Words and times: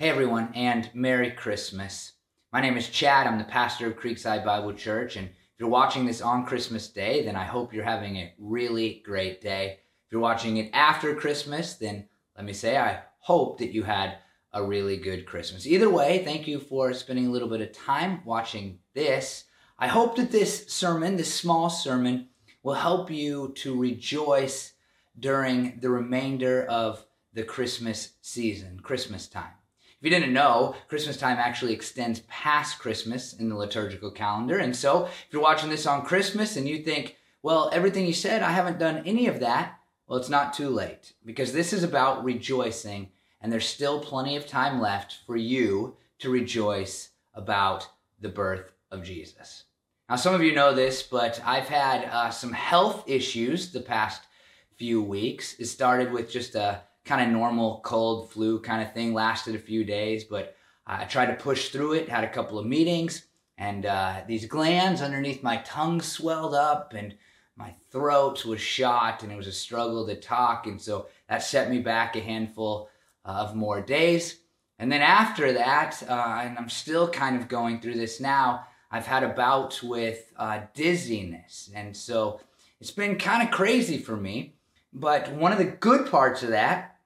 Hey 0.00 0.10
everyone, 0.10 0.52
and 0.54 0.88
Merry 0.94 1.32
Christmas. 1.32 2.12
My 2.52 2.60
name 2.60 2.76
is 2.76 2.88
Chad. 2.88 3.26
I'm 3.26 3.36
the 3.36 3.42
pastor 3.42 3.88
of 3.88 3.96
Creekside 3.96 4.44
Bible 4.44 4.72
Church, 4.72 5.16
and 5.16 5.26
if 5.26 5.34
you're 5.58 5.68
watching 5.68 6.06
this 6.06 6.22
on 6.22 6.46
Christmas 6.46 6.86
Day, 6.86 7.24
then 7.24 7.34
I 7.34 7.42
hope 7.42 7.74
you're 7.74 7.82
having 7.82 8.16
a 8.16 8.32
really 8.38 9.02
great 9.04 9.40
day. 9.40 9.80
If 10.06 10.12
you're 10.12 10.20
watching 10.20 10.58
it 10.58 10.70
after 10.72 11.16
Christmas, 11.16 11.74
then 11.74 12.06
let 12.36 12.46
me 12.46 12.52
say 12.52 12.78
I 12.78 13.00
hope 13.18 13.58
that 13.58 13.72
you 13.72 13.82
had 13.82 14.18
a 14.52 14.62
really 14.62 14.98
good 14.98 15.26
Christmas. 15.26 15.66
Either 15.66 15.90
way, 15.90 16.22
thank 16.24 16.46
you 16.46 16.60
for 16.60 16.92
spending 16.92 17.26
a 17.26 17.30
little 17.32 17.48
bit 17.48 17.60
of 17.60 17.72
time 17.72 18.20
watching 18.24 18.78
this. 18.94 19.46
I 19.80 19.88
hope 19.88 20.14
that 20.14 20.30
this 20.30 20.68
sermon, 20.68 21.16
this 21.16 21.34
small 21.34 21.68
sermon, 21.68 22.28
will 22.62 22.74
help 22.74 23.10
you 23.10 23.52
to 23.56 23.76
rejoice 23.76 24.74
during 25.18 25.80
the 25.80 25.90
remainder 25.90 26.64
of 26.66 27.04
the 27.32 27.42
Christmas 27.42 28.12
season, 28.20 28.78
Christmas 28.78 29.26
time. 29.26 29.57
If 30.00 30.04
you 30.04 30.10
didn't 30.10 30.32
know, 30.32 30.76
Christmas 30.86 31.16
time 31.16 31.38
actually 31.38 31.72
extends 31.72 32.20
past 32.28 32.78
Christmas 32.78 33.32
in 33.32 33.48
the 33.48 33.56
liturgical 33.56 34.12
calendar. 34.12 34.58
And 34.58 34.76
so, 34.76 35.06
if 35.06 35.26
you're 35.32 35.42
watching 35.42 35.70
this 35.70 35.86
on 35.86 36.04
Christmas 36.04 36.56
and 36.56 36.68
you 36.68 36.84
think, 36.84 37.16
well, 37.42 37.68
everything 37.72 38.06
you 38.06 38.12
said, 38.12 38.42
I 38.42 38.52
haven't 38.52 38.78
done 38.78 39.02
any 39.04 39.26
of 39.26 39.40
that, 39.40 39.80
well, 40.06 40.16
it's 40.16 40.28
not 40.28 40.52
too 40.52 40.68
late 40.68 41.14
because 41.24 41.52
this 41.52 41.72
is 41.72 41.82
about 41.82 42.22
rejoicing, 42.22 43.10
and 43.40 43.52
there's 43.52 43.66
still 43.66 43.98
plenty 43.98 44.36
of 44.36 44.46
time 44.46 44.80
left 44.80 45.18
for 45.26 45.36
you 45.36 45.96
to 46.20 46.30
rejoice 46.30 47.10
about 47.34 47.88
the 48.20 48.28
birth 48.28 48.70
of 48.92 49.02
Jesus. 49.02 49.64
Now, 50.08 50.14
some 50.14 50.32
of 50.32 50.42
you 50.42 50.54
know 50.54 50.74
this, 50.74 51.02
but 51.02 51.42
I've 51.44 51.68
had 51.68 52.04
uh, 52.04 52.30
some 52.30 52.52
health 52.52 53.02
issues 53.08 53.72
the 53.72 53.80
past 53.80 54.22
few 54.76 55.02
weeks. 55.02 55.58
It 55.58 55.66
started 55.66 56.12
with 56.12 56.30
just 56.30 56.54
a 56.54 56.82
kind 57.08 57.22
of 57.22 57.28
normal 57.36 57.80
cold 57.84 58.30
flu 58.30 58.60
kind 58.60 58.82
of 58.82 58.92
thing, 58.92 59.14
lasted 59.14 59.54
a 59.54 59.58
few 59.58 59.82
days, 59.82 60.24
but 60.24 60.54
I 60.86 61.04
tried 61.04 61.26
to 61.26 61.42
push 61.42 61.70
through 61.70 61.94
it, 61.94 62.08
had 62.08 62.24
a 62.24 62.28
couple 62.28 62.58
of 62.58 62.66
meetings, 62.66 63.24
and 63.56 63.86
uh, 63.86 64.20
these 64.26 64.46
glands 64.46 65.00
underneath 65.00 65.42
my 65.42 65.56
tongue 65.58 66.02
swelled 66.02 66.54
up, 66.54 66.92
and 66.94 67.16
my 67.56 67.74
throat 67.90 68.44
was 68.44 68.60
shot, 68.60 69.22
and 69.22 69.32
it 69.32 69.36
was 69.36 69.46
a 69.46 69.52
struggle 69.52 70.06
to 70.06 70.16
talk, 70.16 70.66
and 70.66 70.80
so 70.80 71.06
that 71.28 71.42
set 71.42 71.70
me 71.70 71.78
back 71.78 72.14
a 72.14 72.20
handful 72.20 72.90
of 73.24 73.56
more 73.56 73.80
days. 73.80 74.40
And 74.78 74.92
then 74.92 75.02
after 75.02 75.52
that, 75.54 76.02
uh, 76.08 76.42
and 76.44 76.56
I'm 76.58 76.68
still 76.68 77.08
kind 77.08 77.36
of 77.36 77.48
going 77.48 77.80
through 77.80 77.94
this 77.94 78.20
now, 78.20 78.66
I've 78.90 79.06
had 79.06 79.24
a 79.24 79.30
bout 79.30 79.82
with 79.82 80.32
uh, 80.36 80.60
dizziness. 80.74 81.70
And 81.74 81.96
so 81.96 82.40
it's 82.80 82.92
been 82.92 83.18
kind 83.18 83.42
of 83.42 83.52
crazy 83.52 83.98
for 83.98 84.16
me. 84.16 84.54
But 84.92 85.32
one 85.32 85.52
of 85.52 85.58
the 85.58 85.64
good 85.64 86.10
parts 86.10 86.42
of 86.42 86.50
that 86.50 86.97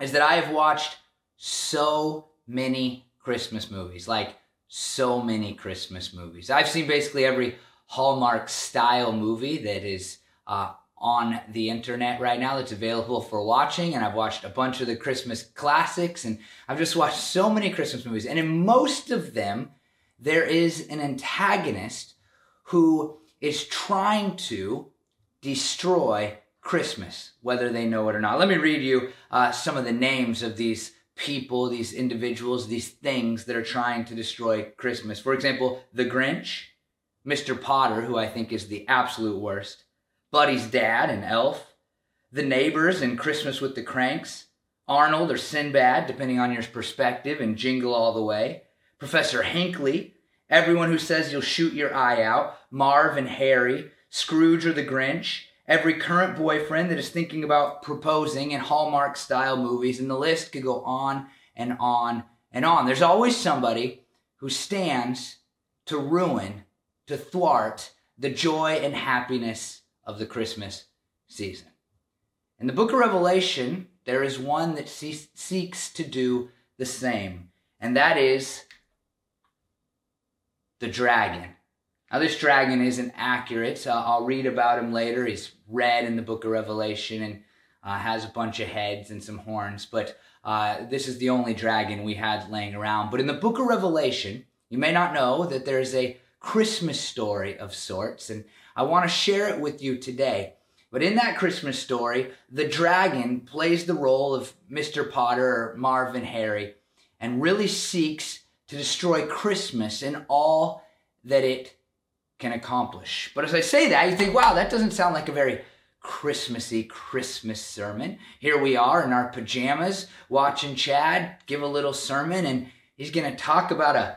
is 0.00 0.12
that 0.12 0.22
I 0.22 0.34
have 0.34 0.52
watched 0.52 0.98
so 1.36 2.28
many 2.46 3.06
Christmas 3.18 3.70
movies, 3.70 4.08
like 4.08 4.36
so 4.68 5.20
many 5.20 5.54
Christmas 5.54 6.12
movies. 6.12 6.50
I've 6.50 6.68
seen 6.68 6.86
basically 6.86 7.24
every 7.24 7.56
Hallmark 7.86 8.48
style 8.48 9.12
movie 9.12 9.58
that 9.58 9.84
is 9.84 10.18
uh, 10.46 10.72
on 10.96 11.40
the 11.48 11.70
internet 11.70 12.20
right 12.20 12.38
now 12.38 12.56
that's 12.56 12.72
available 12.72 13.20
for 13.20 13.44
watching. 13.44 13.94
And 13.94 14.04
I've 14.04 14.14
watched 14.14 14.44
a 14.44 14.48
bunch 14.48 14.80
of 14.80 14.86
the 14.86 14.96
Christmas 14.96 15.42
classics, 15.42 16.24
and 16.24 16.38
I've 16.68 16.78
just 16.78 16.96
watched 16.96 17.18
so 17.18 17.50
many 17.50 17.70
Christmas 17.70 18.04
movies. 18.04 18.26
And 18.26 18.38
in 18.38 18.64
most 18.64 19.10
of 19.10 19.34
them, 19.34 19.70
there 20.18 20.44
is 20.44 20.86
an 20.88 21.00
antagonist 21.00 22.14
who 22.64 23.18
is 23.40 23.64
trying 23.64 24.36
to 24.36 24.92
destroy 25.40 26.36
Christmas, 26.60 27.32
whether 27.40 27.70
they 27.70 27.86
know 27.86 28.08
it 28.08 28.14
or 28.14 28.20
not. 28.20 28.38
Let 28.38 28.48
me 28.48 28.56
read 28.56 28.82
you 28.82 29.10
uh, 29.30 29.50
some 29.50 29.76
of 29.76 29.84
the 29.84 29.92
names 29.92 30.42
of 30.42 30.56
these 30.56 30.92
people, 31.16 31.68
these 31.68 31.92
individuals, 31.92 32.66
these 32.66 32.88
things 32.88 33.44
that 33.44 33.56
are 33.56 33.62
trying 33.62 34.04
to 34.06 34.14
destroy 34.14 34.64
Christmas. 34.76 35.20
For 35.20 35.34
example, 35.34 35.82
the 35.92 36.04
Grinch, 36.04 36.64
Mr. 37.26 37.60
Potter, 37.60 38.02
who 38.02 38.16
I 38.16 38.28
think 38.28 38.52
is 38.52 38.68
the 38.68 38.86
absolute 38.88 39.38
worst, 39.38 39.84
Buddy's 40.30 40.66
dad 40.66 41.10
and 41.10 41.24
Elf, 41.24 41.74
the 42.32 42.42
neighbors 42.42 43.02
and 43.02 43.18
Christmas 43.18 43.60
with 43.60 43.74
the 43.74 43.82
Cranks, 43.82 44.46
Arnold 44.86 45.30
or 45.30 45.36
Sinbad, 45.36 46.06
depending 46.06 46.38
on 46.38 46.52
your 46.52 46.62
perspective, 46.62 47.40
and 47.40 47.56
Jingle 47.56 47.94
All 47.94 48.12
the 48.12 48.22
Way, 48.22 48.62
Professor 48.98 49.42
Hinkley, 49.42 50.12
everyone 50.48 50.88
who 50.88 50.98
says 50.98 51.32
you'll 51.32 51.40
shoot 51.42 51.72
your 51.72 51.94
eye 51.94 52.22
out, 52.22 52.56
Marv 52.70 53.16
and 53.16 53.28
Harry, 53.28 53.90
Scrooge 54.08 54.66
or 54.66 54.72
the 54.72 54.84
Grinch, 54.84 55.42
every 55.70 55.94
current 55.94 56.36
boyfriend 56.36 56.90
that 56.90 56.98
is 56.98 57.10
thinking 57.10 57.44
about 57.44 57.80
proposing 57.80 58.50
in 58.50 58.60
Hallmark 58.60 59.16
style 59.16 59.56
movies, 59.56 60.00
and 60.00 60.10
the 60.10 60.18
list 60.18 60.50
could 60.50 60.64
go 60.64 60.82
on 60.82 61.28
and 61.54 61.76
on 61.78 62.24
and 62.50 62.64
on. 62.64 62.86
There's 62.86 63.00
always 63.00 63.36
somebody 63.36 64.02
who 64.38 64.48
stands 64.48 65.36
to 65.86 65.96
ruin, 65.96 66.64
to 67.06 67.16
thwart 67.16 67.92
the 68.18 68.30
joy 68.30 68.80
and 68.82 68.94
happiness 68.94 69.82
of 70.04 70.18
the 70.18 70.26
Christmas 70.26 70.86
season. 71.28 71.68
In 72.58 72.66
the 72.66 72.72
book 72.72 72.92
of 72.92 72.98
Revelation, 72.98 73.86
there 74.04 74.24
is 74.24 74.40
one 74.40 74.74
that 74.74 74.88
seeks 74.88 75.92
to 75.92 76.02
do 76.02 76.50
the 76.78 76.86
same, 76.86 77.50
and 77.78 77.96
that 77.96 78.16
is 78.16 78.64
the 80.80 80.88
dragon. 80.88 81.50
Now, 82.10 82.18
this 82.18 82.38
dragon 82.38 82.84
isn't 82.84 83.12
accurate. 83.16 83.86
Uh, 83.86 84.02
I'll 84.04 84.24
read 84.24 84.46
about 84.46 84.78
him 84.78 84.92
later. 84.92 85.24
He's 85.26 85.52
red 85.68 86.04
in 86.04 86.16
the 86.16 86.22
book 86.22 86.44
of 86.44 86.50
Revelation 86.50 87.22
and 87.22 87.42
uh, 87.84 87.98
has 87.98 88.24
a 88.24 88.28
bunch 88.28 88.58
of 88.60 88.68
heads 88.68 89.10
and 89.10 89.22
some 89.22 89.38
horns, 89.38 89.86
but 89.86 90.18
uh, 90.44 90.86
this 90.90 91.06
is 91.06 91.18
the 91.18 91.30
only 91.30 91.54
dragon 91.54 92.02
we 92.02 92.14
had 92.14 92.50
laying 92.50 92.74
around. 92.74 93.10
But 93.10 93.20
in 93.20 93.26
the 93.26 93.34
book 93.34 93.58
of 93.58 93.66
Revelation, 93.66 94.44
you 94.68 94.78
may 94.78 94.92
not 94.92 95.14
know 95.14 95.46
that 95.46 95.64
there's 95.64 95.94
a 95.94 96.16
Christmas 96.40 97.00
story 97.00 97.58
of 97.58 97.74
sorts, 97.74 98.30
and 98.30 98.44
I 98.74 98.82
want 98.82 99.04
to 99.04 99.08
share 99.08 99.48
it 99.48 99.60
with 99.60 99.82
you 99.82 99.98
today. 99.98 100.54
But 100.90 101.02
in 101.02 101.14
that 101.16 101.38
Christmas 101.38 101.78
story, 101.78 102.32
the 102.50 102.66
dragon 102.66 103.40
plays 103.40 103.84
the 103.84 103.94
role 103.94 104.34
of 104.34 104.52
Mr. 104.70 105.08
Potter 105.08 105.46
or 105.46 105.76
Marv 105.76 106.14
and 106.14 106.26
Harry 106.26 106.74
and 107.20 107.40
really 107.40 107.68
seeks 107.68 108.40
to 108.68 108.76
destroy 108.76 109.26
Christmas 109.26 110.02
and 110.02 110.24
all 110.28 110.82
that 111.24 111.44
it 111.44 111.76
can 112.40 112.52
accomplish. 112.52 113.30
But 113.34 113.44
as 113.44 113.54
I 113.54 113.60
say 113.60 113.90
that, 113.90 114.10
you 114.10 114.16
think, 114.16 114.34
wow, 114.34 114.54
that 114.54 114.70
doesn't 114.70 114.92
sound 114.92 115.14
like 115.14 115.28
a 115.28 115.32
very 115.32 115.60
Christmassy 116.00 116.84
Christmas 116.84 117.60
sermon. 117.60 118.18
Here 118.40 118.58
we 118.58 118.74
are 118.74 119.04
in 119.04 119.12
our 119.12 119.28
pajamas 119.28 120.06
watching 120.28 120.74
Chad 120.74 121.36
give 121.46 121.62
a 121.62 121.66
little 121.66 121.92
sermon, 121.92 122.46
and 122.46 122.68
he's 122.96 123.10
going 123.10 123.30
to 123.30 123.36
talk 123.36 123.70
about 123.70 123.96
a 123.96 124.16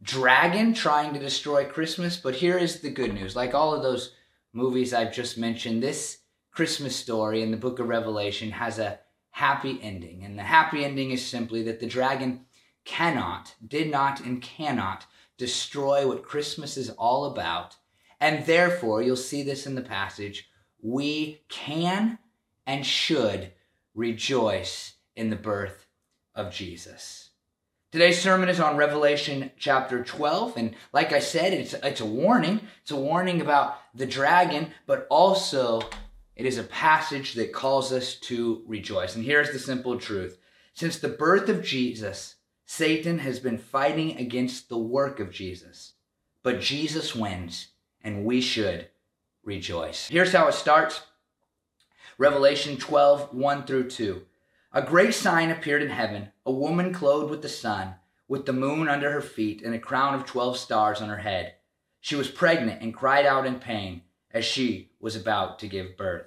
dragon 0.00 0.72
trying 0.72 1.12
to 1.12 1.20
destroy 1.20 1.64
Christmas. 1.64 2.16
But 2.16 2.36
here 2.36 2.56
is 2.56 2.80
the 2.80 2.90
good 2.90 3.12
news 3.12 3.34
like 3.34 3.52
all 3.52 3.74
of 3.74 3.82
those 3.82 4.14
movies 4.52 4.94
I've 4.94 5.12
just 5.12 5.36
mentioned, 5.36 5.82
this 5.82 6.18
Christmas 6.52 6.94
story 6.94 7.42
in 7.42 7.50
the 7.50 7.56
book 7.56 7.80
of 7.80 7.88
Revelation 7.88 8.52
has 8.52 8.78
a 8.78 9.00
happy 9.30 9.80
ending. 9.82 10.22
And 10.24 10.38
the 10.38 10.44
happy 10.44 10.84
ending 10.84 11.10
is 11.10 11.26
simply 11.26 11.64
that 11.64 11.80
the 11.80 11.86
dragon 11.88 12.46
cannot, 12.84 13.56
did 13.66 13.90
not, 13.90 14.20
and 14.20 14.40
cannot 14.40 15.06
destroy 15.38 16.06
what 16.06 16.24
Christmas 16.24 16.76
is 16.76 16.90
all 16.90 17.26
about. 17.26 17.76
And 18.20 18.46
therefore, 18.46 19.02
you'll 19.02 19.16
see 19.16 19.42
this 19.42 19.66
in 19.66 19.74
the 19.74 19.82
passage, 19.82 20.48
we 20.82 21.42
can 21.48 22.18
and 22.66 22.84
should 22.84 23.52
rejoice 23.94 24.94
in 25.16 25.30
the 25.30 25.36
birth 25.36 25.86
of 26.34 26.52
Jesus. 26.52 27.30
Today's 27.92 28.20
sermon 28.20 28.48
is 28.48 28.58
on 28.58 28.76
Revelation 28.76 29.52
chapter 29.56 30.02
12. 30.02 30.56
And 30.56 30.74
like 30.92 31.12
I 31.12 31.20
said, 31.20 31.52
it's, 31.52 31.74
it's 31.74 32.00
a 32.00 32.06
warning. 32.06 32.60
It's 32.82 32.90
a 32.90 32.96
warning 32.96 33.40
about 33.40 33.78
the 33.94 34.06
dragon, 34.06 34.72
but 34.86 35.06
also 35.10 35.80
it 36.34 36.44
is 36.44 36.58
a 36.58 36.64
passage 36.64 37.34
that 37.34 37.52
calls 37.52 37.92
us 37.92 38.16
to 38.16 38.64
rejoice. 38.66 39.14
And 39.14 39.24
here's 39.24 39.52
the 39.52 39.60
simple 39.60 39.96
truth. 39.98 40.38
Since 40.72 40.98
the 40.98 41.08
birth 41.08 41.48
of 41.48 41.62
Jesus, 41.62 42.34
Satan 42.66 43.18
has 43.18 43.40
been 43.40 43.58
fighting 43.58 44.16
against 44.16 44.68
the 44.68 44.78
work 44.78 45.20
of 45.20 45.30
Jesus. 45.30 45.92
But 46.42 46.60
Jesus 46.60 47.14
wins, 47.14 47.68
and 48.02 48.24
we 48.24 48.40
should 48.40 48.88
rejoice. 49.42 50.08
Here's 50.08 50.32
how 50.32 50.48
it 50.48 50.54
starts 50.54 51.02
Revelation 52.18 52.76
12, 52.76 53.34
1 53.34 53.64
through 53.64 53.90
2. 53.90 54.22
A 54.72 54.82
great 54.82 55.14
sign 55.14 55.50
appeared 55.50 55.82
in 55.82 55.90
heaven 55.90 56.28
a 56.46 56.52
woman 56.52 56.92
clothed 56.92 57.30
with 57.30 57.42
the 57.42 57.48
sun, 57.48 57.94
with 58.28 58.46
the 58.46 58.52
moon 58.52 58.88
under 58.88 59.10
her 59.10 59.22
feet, 59.22 59.62
and 59.62 59.74
a 59.74 59.78
crown 59.78 60.14
of 60.14 60.26
12 60.26 60.58
stars 60.58 61.00
on 61.00 61.08
her 61.08 61.18
head. 61.18 61.54
She 62.00 62.16
was 62.16 62.28
pregnant 62.28 62.82
and 62.82 62.92
cried 62.92 63.24
out 63.24 63.46
in 63.46 63.58
pain 63.58 64.02
as 64.30 64.44
she 64.44 64.90
was 65.00 65.16
about 65.16 65.58
to 65.60 65.68
give 65.68 65.96
birth. 65.96 66.26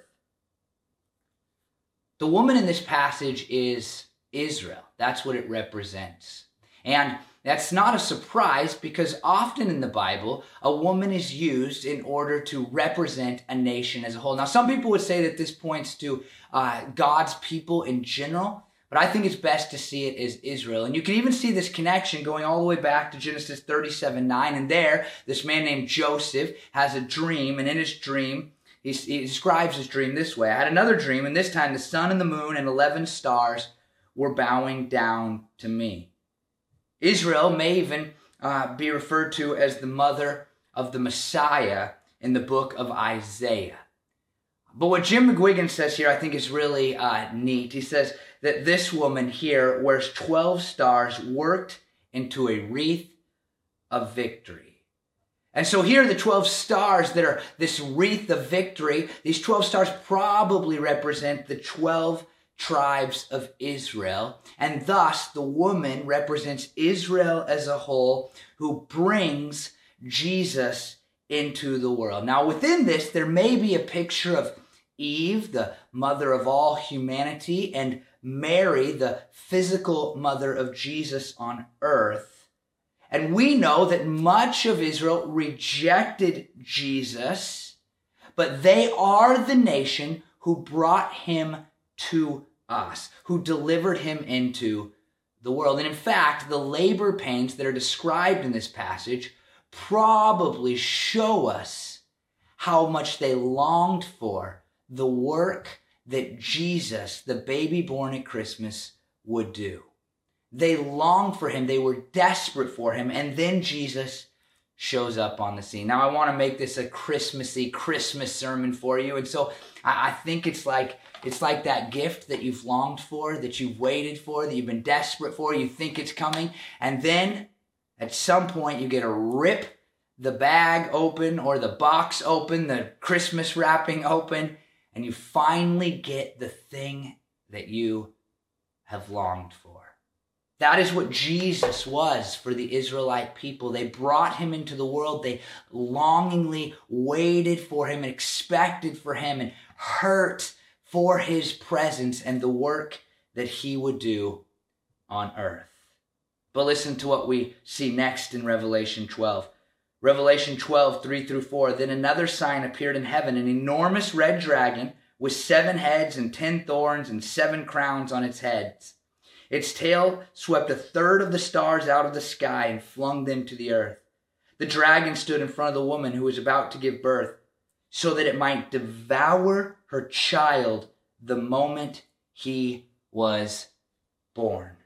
The 2.18 2.26
woman 2.26 2.56
in 2.56 2.66
this 2.66 2.80
passage 2.80 3.48
is 3.48 4.06
Israel. 4.38 4.82
That's 4.96 5.24
what 5.24 5.36
it 5.36 5.48
represents. 5.48 6.44
And 6.84 7.18
that's 7.44 7.72
not 7.72 7.94
a 7.94 7.98
surprise 7.98 8.74
because 8.74 9.20
often 9.22 9.68
in 9.68 9.80
the 9.80 9.86
Bible, 9.86 10.44
a 10.60 10.74
woman 10.74 11.12
is 11.12 11.34
used 11.34 11.84
in 11.84 12.02
order 12.02 12.40
to 12.42 12.66
represent 12.70 13.42
a 13.48 13.54
nation 13.54 14.04
as 14.04 14.16
a 14.16 14.18
whole. 14.18 14.36
Now, 14.36 14.44
some 14.44 14.66
people 14.66 14.90
would 14.90 15.00
say 15.00 15.22
that 15.22 15.38
this 15.38 15.50
points 15.50 15.94
to 15.98 16.24
uh, 16.52 16.82
God's 16.94 17.34
people 17.36 17.84
in 17.84 18.02
general, 18.02 18.64
but 18.90 18.98
I 18.98 19.06
think 19.06 19.24
it's 19.24 19.36
best 19.36 19.70
to 19.70 19.78
see 19.78 20.06
it 20.06 20.16
as 20.16 20.36
Israel. 20.36 20.84
And 20.84 20.96
you 20.96 21.02
can 21.02 21.14
even 21.14 21.32
see 21.32 21.52
this 21.52 21.68
connection 21.68 22.22
going 22.22 22.44
all 22.44 22.58
the 22.58 22.66
way 22.66 22.76
back 22.76 23.12
to 23.12 23.18
Genesis 23.18 23.60
37 23.60 24.26
9. 24.26 24.54
And 24.54 24.70
there, 24.70 25.06
this 25.26 25.44
man 25.44 25.64
named 25.64 25.88
Joseph 25.88 26.56
has 26.72 26.94
a 26.94 27.00
dream, 27.00 27.58
and 27.58 27.68
in 27.68 27.76
his 27.76 27.98
dream, 27.98 28.52
he, 28.82 28.92
he 28.92 29.20
describes 29.20 29.76
his 29.76 29.86
dream 29.86 30.14
this 30.14 30.36
way 30.36 30.50
I 30.50 30.58
had 30.58 30.68
another 30.68 30.96
dream, 30.96 31.24
and 31.24 31.36
this 31.36 31.52
time 31.52 31.72
the 31.72 31.78
sun 31.78 32.10
and 32.10 32.20
the 32.20 32.24
moon 32.24 32.56
and 32.56 32.66
11 32.66 33.06
stars 33.06 33.68
were 34.18 34.34
bowing 34.34 34.88
down 34.88 35.44
to 35.56 35.68
me. 35.68 36.10
Israel 37.00 37.50
may 37.50 37.78
even 37.78 38.12
uh, 38.42 38.74
be 38.74 38.90
referred 38.90 39.30
to 39.30 39.54
as 39.54 39.78
the 39.78 39.86
mother 39.86 40.48
of 40.74 40.90
the 40.90 40.98
Messiah 40.98 41.90
in 42.20 42.32
the 42.32 42.40
book 42.40 42.74
of 42.76 42.90
Isaiah. 42.90 43.78
But 44.74 44.88
what 44.88 45.04
Jim 45.04 45.28
McGuiggan 45.28 45.70
says 45.70 45.96
here, 45.96 46.10
I 46.10 46.16
think, 46.16 46.34
is 46.34 46.50
really 46.50 46.96
uh, 46.96 47.32
neat. 47.32 47.72
He 47.72 47.80
says 47.80 48.12
that 48.42 48.64
this 48.64 48.92
woman 48.92 49.30
here 49.30 49.80
wears 49.84 50.12
12 50.12 50.62
stars 50.62 51.20
worked 51.20 51.80
into 52.12 52.48
a 52.48 52.58
wreath 52.58 53.08
of 53.88 54.14
victory. 54.14 54.82
And 55.54 55.64
so 55.64 55.82
here, 55.82 56.02
are 56.02 56.08
the 56.08 56.16
12 56.16 56.48
stars 56.48 57.12
that 57.12 57.24
are 57.24 57.40
this 57.56 57.78
wreath 57.78 58.30
of 58.30 58.48
victory, 58.48 59.10
these 59.22 59.40
12 59.40 59.64
stars 59.64 59.88
probably 60.06 60.80
represent 60.80 61.46
the 61.46 61.56
12 61.56 62.26
tribes 62.58 63.26
of 63.30 63.50
Israel. 63.58 64.40
And 64.58 64.84
thus, 64.84 65.28
the 65.28 65.42
woman 65.42 66.04
represents 66.04 66.68
Israel 66.76 67.44
as 67.48 67.68
a 67.68 67.78
whole 67.78 68.32
who 68.56 68.86
brings 68.88 69.72
Jesus 70.04 70.96
into 71.28 71.78
the 71.78 71.90
world. 71.90 72.24
Now, 72.24 72.44
within 72.46 72.84
this, 72.84 73.10
there 73.10 73.26
may 73.26 73.56
be 73.56 73.74
a 73.74 73.80
picture 73.80 74.36
of 74.36 74.58
Eve, 74.98 75.52
the 75.52 75.74
mother 75.92 76.32
of 76.32 76.48
all 76.48 76.74
humanity, 76.74 77.72
and 77.74 78.02
Mary, 78.20 78.90
the 78.90 79.22
physical 79.30 80.16
mother 80.16 80.52
of 80.52 80.74
Jesus 80.74 81.34
on 81.38 81.66
earth. 81.80 82.48
And 83.10 83.34
we 83.34 83.54
know 83.54 83.84
that 83.86 84.06
much 84.06 84.66
of 84.66 84.82
Israel 84.82 85.26
rejected 85.26 86.48
Jesus, 86.60 87.76
but 88.34 88.62
they 88.62 88.90
are 88.90 89.38
the 89.38 89.54
nation 89.54 90.24
who 90.40 90.62
brought 90.62 91.12
him 91.14 91.56
to 91.96 92.46
us, 92.68 93.10
who 93.24 93.42
delivered 93.42 93.98
him 93.98 94.18
into 94.18 94.92
the 95.42 95.52
world. 95.52 95.78
And 95.78 95.86
in 95.86 95.94
fact, 95.94 96.48
the 96.48 96.58
labor 96.58 97.12
pains 97.12 97.54
that 97.54 97.66
are 97.66 97.72
described 97.72 98.44
in 98.44 98.52
this 98.52 98.68
passage 98.68 99.34
probably 99.70 100.76
show 100.76 101.46
us 101.46 102.00
how 102.56 102.86
much 102.86 103.18
they 103.18 103.34
longed 103.34 104.04
for 104.04 104.62
the 104.88 105.06
work 105.06 105.80
that 106.06 106.38
Jesus, 106.38 107.20
the 107.20 107.34
baby 107.34 107.82
born 107.82 108.14
at 108.14 108.24
Christmas, 108.24 108.92
would 109.24 109.52
do. 109.52 109.84
They 110.50 110.76
longed 110.76 111.36
for 111.36 111.50
him, 111.50 111.66
they 111.66 111.78
were 111.78 112.00
desperate 112.12 112.70
for 112.70 112.94
him, 112.94 113.10
and 113.10 113.36
then 113.36 113.60
Jesus 113.60 114.27
shows 114.80 115.18
up 115.18 115.40
on 115.40 115.56
the 115.56 115.62
scene. 115.62 115.88
Now, 115.88 116.08
I 116.08 116.12
want 116.12 116.30
to 116.30 116.36
make 116.36 116.56
this 116.56 116.78
a 116.78 116.86
Christmassy 116.86 117.68
Christmas 117.68 118.32
sermon 118.32 118.72
for 118.72 118.96
you, 118.96 119.16
and 119.16 119.26
so 119.26 119.52
I, 119.82 120.12
think 120.12 120.46
it's 120.46 120.64
like 120.64 121.00
it's 121.24 121.42
like 121.42 121.64
that 121.64 121.90
gift 121.90 122.28
that 122.28 122.44
you've 122.44 122.64
longed 122.64 123.00
for, 123.00 123.36
that 123.38 123.58
you've 123.58 123.80
waited 123.80 124.20
for, 124.20 124.46
that 124.46 124.54
you've 124.54 124.66
been 124.66 124.84
desperate 124.84 125.34
for. 125.34 125.52
You 125.52 125.66
think 125.66 125.98
it's 125.98 126.12
coming, 126.12 126.52
and 126.80 127.02
then 127.02 127.48
at 127.98 128.14
some 128.14 128.46
point 128.46 128.80
you 128.80 128.86
get 128.86 129.00
to 129.00 129.10
rip 129.10 129.66
the 130.16 130.30
bag 130.30 130.90
open 130.92 131.40
or 131.40 131.58
the 131.58 131.68
box 131.68 132.22
open, 132.24 132.68
the 132.68 132.92
Christmas 133.00 133.56
wrapping 133.56 134.04
open, 134.04 134.58
and 134.94 135.04
you 135.04 135.10
finally 135.10 135.90
get 135.90 136.38
the 136.38 136.48
thing 136.48 137.16
that 137.50 137.66
you 137.66 138.14
have 138.84 139.10
longed 139.10 139.52
for. 139.52 139.87
That 140.58 140.80
is 140.80 140.92
what 140.92 141.10
Jesus 141.10 141.86
was 141.86 142.34
for 142.34 142.52
the 142.52 142.74
Israelite 142.74 143.36
people. 143.36 143.70
They 143.70 143.86
brought 143.86 144.36
him 144.36 144.52
into 144.52 144.74
the 144.74 144.86
world. 144.86 145.22
They 145.22 145.40
longingly 145.70 146.74
waited 146.88 147.60
for 147.60 147.86
him 147.86 148.02
and 148.02 148.12
expected 148.12 148.98
for 148.98 149.14
him 149.14 149.40
and 149.40 149.52
hurt 149.76 150.54
for 150.82 151.18
his 151.18 151.52
presence 151.52 152.20
and 152.20 152.40
the 152.40 152.48
work 152.48 152.98
that 153.34 153.46
he 153.48 153.76
would 153.76 154.00
do 154.00 154.44
on 155.08 155.32
earth. 155.36 155.68
But 156.52 156.66
listen 156.66 156.96
to 156.96 157.08
what 157.08 157.28
we 157.28 157.54
see 157.62 157.94
next 157.94 158.34
in 158.34 158.44
Revelation 158.44 159.06
12. 159.06 159.48
Revelation 160.00 160.56
12, 160.56 161.02
3 161.02 161.24
through 161.24 161.42
4. 161.42 161.72
Then 161.72 161.90
another 161.90 162.26
sign 162.26 162.64
appeared 162.64 162.96
in 162.96 163.04
heaven, 163.04 163.36
an 163.36 163.46
enormous 163.46 164.14
red 164.14 164.40
dragon 164.40 164.92
with 165.20 165.32
seven 165.32 165.78
heads 165.78 166.16
and 166.16 166.32
ten 166.32 166.64
thorns 166.64 167.10
and 167.10 167.22
seven 167.22 167.64
crowns 167.64 168.12
on 168.12 168.24
its 168.24 168.40
heads. 168.40 168.94
Its 169.50 169.72
tail 169.72 170.22
swept 170.34 170.70
a 170.70 170.74
third 170.76 171.22
of 171.22 171.32
the 171.32 171.38
stars 171.38 171.88
out 171.88 172.04
of 172.04 172.14
the 172.14 172.20
sky 172.20 172.66
and 172.66 172.82
flung 172.82 173.24
them 173.24 173.46
to 173.46 173.56
the 173.56 173.72
earth. 173.72 173.98
The 174.58 174.66
dragon 174.66 175.16
stood 175.16 175.40
in 175.40 175.48
front 175.48 175.68
of 175.68 175.74
the 175.74 175.88
woman 175.88 176.12
who 176.12 176.24
was 176.24 176.38
about 176.38 176.70
to 176.72 176.78
give 176.78 177.02
birth, 177.02 177.36
so 177.90 178.12
that 178.14 178.26
it 178.26 178.36
might 178.36 178.70
devour 178.70 179.76
her 179.86 180.06
child 180.06 180.88
the 181.22 181.36
moment 181.36 182.02
he 182.32 182.90
was 183.10 183.68
born. 184.34 184.76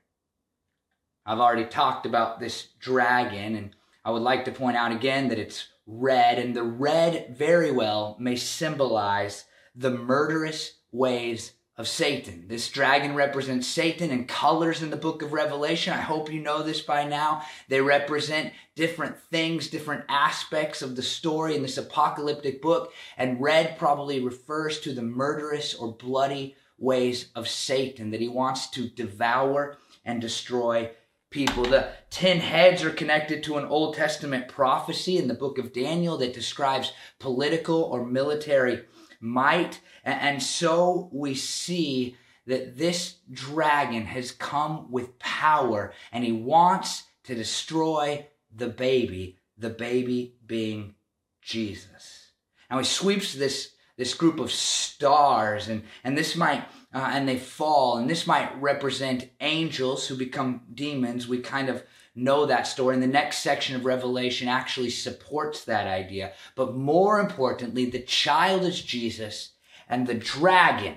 I've 1.27 1.41
already 1.41 1.65
talked 1.65 2.07
about 2.07 2.39
this 2.39 2.69
dragon, 2.79 3.57
and 3.57 3.77
I 4.05 4.11
would 4.11 4.23
like 4.23 4.45
to 4.45 4.53
point 4.53 4.77
out 4.77 4.93
again 4.93 5.29
that 5.29 5.39
it's 5.39 5.69
red, 5.87 6.39
and 6.39 6.55
the 6.55 6.63
red 6.63 7.37
very 7.37 7.71
well 7.73 8.17
may 8.21 8.37
symbolize 8.37 9.45
the 9.75 9.91
murderous 9.91 10.79
ways 10.93 11.53
of 11.79 11.89
Satan. 11.89 12.45
This 12.49 12.69
dragon 12.69 13.15
represents 13.15 13.67
Satan 13.67 14.11
and 14.11 14.29
colors 14.29 14.83
in 14.83 14.91
the 14.91 14.97
book 14.97 15.23
of 15.23 15.33
Revelation. 15.33 15.95
I 15.95 16.01
hope 16.01 16.31
you 16.31 16.41
know 16.41 16.63
this 16.63 16.83
by 16.83 17.05
now. 17.05 17.43
They 17.69 17.81
represent 17.81 18.53
different 18.77 19.19
things, 19.19 19.69
different 19.69 20.05
aspects 20.09 20.83
of 20.83 20.97
the 20.97 21.03
story 21.03 21.57
in 21.57 21.63
this 21.63 21.79
apocalyptic 21.79 22.61
book. 22.61 22.93
And 23.17 23.41
red 23.41 23.79
probably 23.79 24.21
refers 24.21 24.81
to 24.81 24.93
the 24.93 25.03
murderous 25.03 25.75
or 25.75 25.93
bloody 25.93 26.57
ways 26.79 27.31
of 27.35 27.49
Satan 27.49 28.11
that 28.11 28.21
he 28.21 28.29
wants 28.29 28.69
to 28.71 28.89
devour 28.91 29.79
and 30.05 30.21
destroy 30.21 30.91
people. 31.31 31.65
The 31.65 31.89
ten 32.11 32.39
heads 32.39 32.85
are 32.85 32.91
connected 32.91 33.43
to 33.45 33.57
an 33.57 33.65
Old 33.65 33.95
Testament 33.95 34.47
prophecy 34.47 35.17
in 35.17 35.27
the 35.27 35.35
book 35.35 35.57
of 35.57 35.73
Daniel 35.73 36.19
that 36.19 36.35
describes 36.35 36.93
political 37.19 37.83
or 37.85 38.05
military 38.05 38.85
might. 39.23 39.81
And 40.05 40.43
so 40.43 41.09
we 41.13 41.35
see 41.35 42.17
that 42.47 42.77
this 42.77 43.17
dragon 43.31 44.05
has 44.07 44.33
come 44.33 44.91
with 44.91 45.19
power 45.19 45.93
and 46.11 46.25
he 46.25 46.33
wants 46.33 47.05
to 47.25 47.35
destroy 47.35 48.27
the 48.55 48.69
baby, 48.69 49.39
the 49.57 49.71
baby 49.71 50.35
being 50.47 50.95
Jesus. 51.41 52.33
Now 52.71 52.79
he 52.79 52.85
sweeps 52.85 53.33
this, 53.35 53.73
this 53.97 54.15
group 54.15 54.41
of 54.41 54.51
stars 54.51 55.69
and, 55.69 55.85
and 56.03 56.19
this 56.19 56.35
might 56.35 56.65
uh, 56.95 57.11
and 57.13 57.29
they 57.29 57.39
fall. 57.39 57.97
And 57.97 58.09
this 58.09 58.27
might 58.27 58.61
represent 58.61 59.31
angels 59.41 60.07
who 60.07 60.17
become 60.17 60.63
demons. 60.75 61.27
We 61.27 61.39
kind 61.39 61.69
of 61.69 61.83
know 62.15 62.47
that 62.47 62.67
story. 62.67 62.95
And 62.95 63.03
the 63.03 63.07
next 63.07 63.39
section 63.39 63.77
of 63.77 63.85
Revelation 63.85 64.49
actually 64.49 64.91
supports 64.91 65.65
that 65.65 65.87
idea. 65.87 66.33
But 66.55 66.77
more 66.77 67.21
importantly, 67.21 67.87
the 67.87 68.03
child 68.03 68.63
is 68.63 68.83
Jesus, 68.83 69.53
and 69.89 70.07
the 70.07 70.15
dragon 70.15 70.97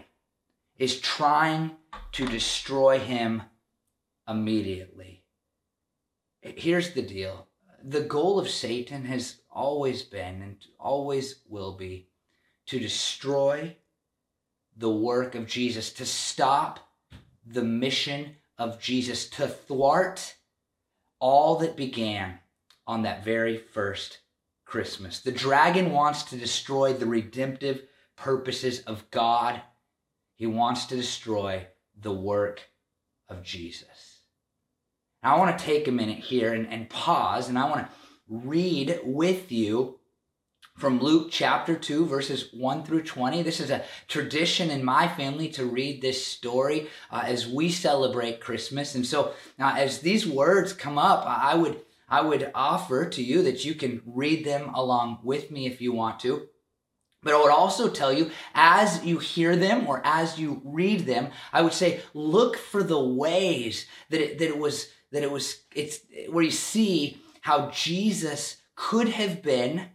is 0.78 1.00
trying 1.00 1.72
to 2.14 2.28
destroy 2.28 3.00
him 3.00 3.44
immediately. 4.28 5.24
Here's 6.42 6.94
the 6.94 7.02
deal 7.02 7.48
the 7.84 8.02
goal 8.02 8.40
of 8.40 8.50
Satan 8.50 9.06
has 9.06 9.42
always 9.52 10.02
been 10.02 10.42
and 10.42 10.58
always 10.80 11.42
will 11.48 11.74
be 11.74 12.10
to 12.66 12.80
destroy 12.80 13.76
the 14.76 14.90
work 14.90 15.36
of 15.36 15.48
Jesus, 15.48 15.94
to 15.94 16.06
stop 16.06 16.80
the 17.46 17.64
mission 17.64 18.36
of 18.58 18.80
Jesus, 18.80 19.30
to 19.30 19.48
thwart 19.48 20.36
all 21.25 21.55
that 21.55 21.75
began 21.75 22.38
on 22.86 23.01
that 23.01 23.25
very 23.25 23.58
first 23.58 24.20
Christmas. 24.63 25.22
The 25.22 25.32
dragon 25.32 25.91
wants 25.91 26.22
to 26.25 26.38
destroy 26.38 26.94
the 26.94 27.08
redemptive 27.08 27.82
purposes 28.15 28.82
of 28.82 29.10
God, 29.10 29.60
he 30.36 30.46
wants 30.46 30.86
to 30.86 30.96
destroy 30.96 31.65
the 32.00 32.13
work 32.13 32.62
of 33.27 33.41
Jesus. 33.41 34.20
Now, 35.24 35.36
I 35.36 35.39
want 35.39 35.58
to 35.58 35.65
take 35.65 35.88
a 35.88 35.91
minute 35.91 36.20
here 36.20 36.53
and, 36.53 36.72
and 36.72 36.88
pause, 36.91 37.50
and 37.50 37.58
I 37.58 37.72
want 37.72 37.88
to 37.88 37.91
read 38.29 39.00
with 39.03 39.51
you 39.51 40.00
from 40.75 41.00
Luke 41.00 41.29
chapter 41.32 41.75
2, 41.75 42.05
verses 42.05 42.50
1 42.53 42.84
through 42.84 43.03
20. 43.03 43.41
This 43.44 43.62
is 43.62 43.70
a 43.70 43.86
tradition 44.10 44.70
in 44.70 44.84
my 44.84 45.08
family 45.08 45.48
to 45.50 45.65
read 45.65 46.01
this 46.01 46.25
story 46.25 46.89
uh, 47.10 47.24
as 47.25 47.48
we 47.48 47.70
celebrate 47.70 48.41
Christmas. 48.41 48.94
And 48.94 49.05
so, 49.05 49.34
uh, 49.58 49.75
as 49.77 50.00
these 50.00 50.27
words 50.27 50.74
come 50.74 50.98
up, 50.98 51.25
I 51.25 51.55
would, 51.55 51.82
I 52.10 52.22
would 52.22 52.51
offer 52.53 53.08
to 53.08 53.24
you 53.24 53.41
that 53.44 53.63
you 53.63 53.74
can 53.74 54.01
read 54.05 54.46
them 54.46 54.70
along 54.75 55.20
with 55.24 55.50
me 55.50 55.65
if 55.65 55.79
you 55.79 55.94
want 55.94 56.20
to. 56.22 56.48
But 57.24 57.34
I 57.34 57.41
would 57.41 57.51
also 57.51 57.89
tell 57.89 58.12
you, 58.12 58.29
as 58.53 59.03
you 59.03 59.17
hear 59.17 59.55
them 59.55 59.88
or 59.88 60.01
as 60.03 60.38
you 60.38 60.62
read 60.63 61.08
them, 61.08 61.29
I 61.53 61.62
would 61.62 61.74
say 61.74 62.01
look 62.13 62.58
for 62.58 62.84
the 62.84 63.03
ways 63.03 63.88
that 64.10 64.22
it, 64.22 64.38
that 64.39 64.50
it 64.50 64.58
was 64.60 64.89
that 65.12 65.24
it 65.24 65.32
was 65.32 65.62
it's 65.74 66.01
where 66.29 66.44
you 66.44 66.51
see 66.51 67.17
how 67.41 67.72
Jesus 67.72 68.58
could 68.75 69.10
have 69.10 69.41
been 69.41 69.88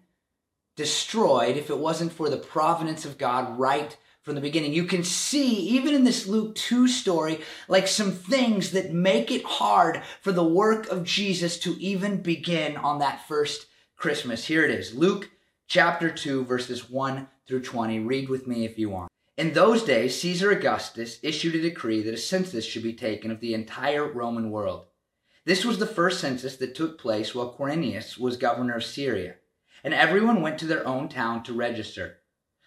destroyed 0.81 1.59
if 1.59 1.69
it 1.69 1.77
wasn't 1.77 2.11
for 2.11 2.31
the 2.31 2.39
providence 2.39 3.05
of 3.05 3.19
God 3.19 3.59
right 3.59 3.95
from 4.23 4.35
the 4.35 4.41
beginning. 4.41 4.73
You 4.73 4.85
can 4.85 5.05
see, 5.05 5.57
even 5.77 5.95
in 5.95 6.05
this 6.05 6.27
Luke 6.27 6.55
2 6.55 6.89
story, 6.89 7.41
like 7.69 7.87
some 7.87 8.13
things 8.13 8.71
that 8.71 8.91
make 8.91 9.31
it 9.31 9.45
hard 9.45 10.01
for 10.23 10.33
the 10.33 10.43
work 10.43 10.89
of 10.89 11.05
Jesus 11.05 11.59
to 11.59 11.79
even 11.79 12.23
begin 12.23 12.79
on 12.79 12.99
that 13.01 13.29
first 13.29 13.67
Christmas. 13.95 14.47
Here 14.47 14.65
it 14.65 14.71
is 14.71 14.95
Luke 14.95 15.29
chapter 15.67 16.09
2, 16.09 16.47
verses 16.47 16.89
1 16.89 17.29
through 17.47 17.61
20. 17.61 17.99
Read 17.99 18.31
with 18.31 18.47
me 18.47 18.65
if 18.65 18.79
you 18.79 18.89
want. 18.89 19.11
In 19.37 19.53
those 19.53 19.83
days, 19.83 20.19
Caesar 20.19 20.51
Augustus 20.51 21.19
issued 21.23 21.57
a 21.57 21.61
decree 21.61 22.01
that 22.05 22.15
a 22.15 22.17
census 22.17 22.65
should 22.65 22.83
be 22.83 22.95
taken 22.95 23.31
of 23.31 23.41
the 23.41 23.53
entire 23.53 24.11
Roman 24.11 24.51
world. 24.51 24.87
This 25.45 25.63
was 25.63 25.79
the 25.79 25.87
first 25.87 26.21
census 26.21 26.57
that 26.57 26.75
took 26.75 26.99
place 26.99 27.35
while 27.35 27.55
Quirinius 27.55 28.17
was 28.17 28.39
governor 28.39 28.77
of 28.77 28.85
Syria, 28.85 29.35
and 29.83 29.95
everyone 29.95 30.43
went 30.43 30.59
to 30.59 30.67
their 30.67 30.87
own 30.87 31.09
town 31.09 31.43
to 31.45 31.53
register. 31.53 32.19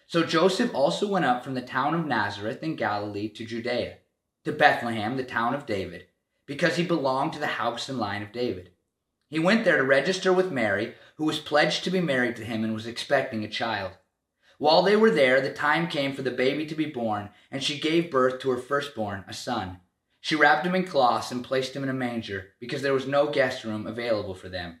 So 0.06 0.24
Joseph 0.24 0.74
also 0.74 1.08
went 1.08 1.24
up 1.24 1.42
from 1.42 1.54
the 1.54 1.62
town 1.62 1.94
of 1.94 2.06
Nazareth 2.06 2.62
in 2.62 2.76
Galilee 2.76 3.28
to 3.30 3.44
Judea, 3.44 3.98
to 4.44 4.52
Bethlehem, 4.52 5.16
the 5.16 5.24
town 5.24 5.54
of 5.54 5.66
David, 5.66 6.06
because 6.46 6.76
he 6.76 6.84
belonged 6.84 7.32
to 7.32 7.38
the 7.38 7.46
house 7.46 7.88
and 7.88 7.98
line 7.98 8.22
of 8.22 8.32
David. 8.32 8.70
He 9.28 9.38
went 9.38 9.64
there 9.64 9.78
to 9.78 9.82
register 9.82 10.32
with 10.32 10.52
Mary, 10.52 10.94
who 11.16 11.24
was 11.24 11.38
pledged 11.38 11.84
to 11.84 11.90
be 11.90 12.00
married 12.00 12.36
to 12.36 12.44
him 12.44 12.62
and 12.62 12.74
was 12.74 12.86
expecting 12.86 13.42
a 13.42 13.48
child. 13.48 13.92
While 14.58 14.82
they 14.82 14.94
were 14.94 15.10
there, 15.10 15.40
the 15.40 15.52
time 15.52 15.88
came 15.88 16.14
for 16.14 16.22
the 16.22 16.30
baby 16.30 16.66
to 16.66 16.74
be 16.74 16.86
born, 16.86 17.30
and 17.50 17.62
she 17.62 17.80
gave 17.80 18.10
birth 18.10 18.40
to 18.40 18.50
her 18.50 18.58
firstborn, 18.58 19.24
a 19.26 19.32
son. 19.32 19.80
She 20.20 20.36
wrapped 20.36 20.64
him 20.64 20.74
in 20.74 20.84
cloths 20.84 21.32
and 21.32 21.44
placed 21.44 21.74
him 21.74 21.82
in 21.82 21.88
a 21.88 21.94
manger, 21.94 22.50
because 22.60 22.82
there 22.82 22.94
was 22.94 23.06
no 23.06 23.30
guest 23.30 23.64
room 23.64 23.86
available 23.86 24.34
for 24.34 24.48
them. 24.48 24.80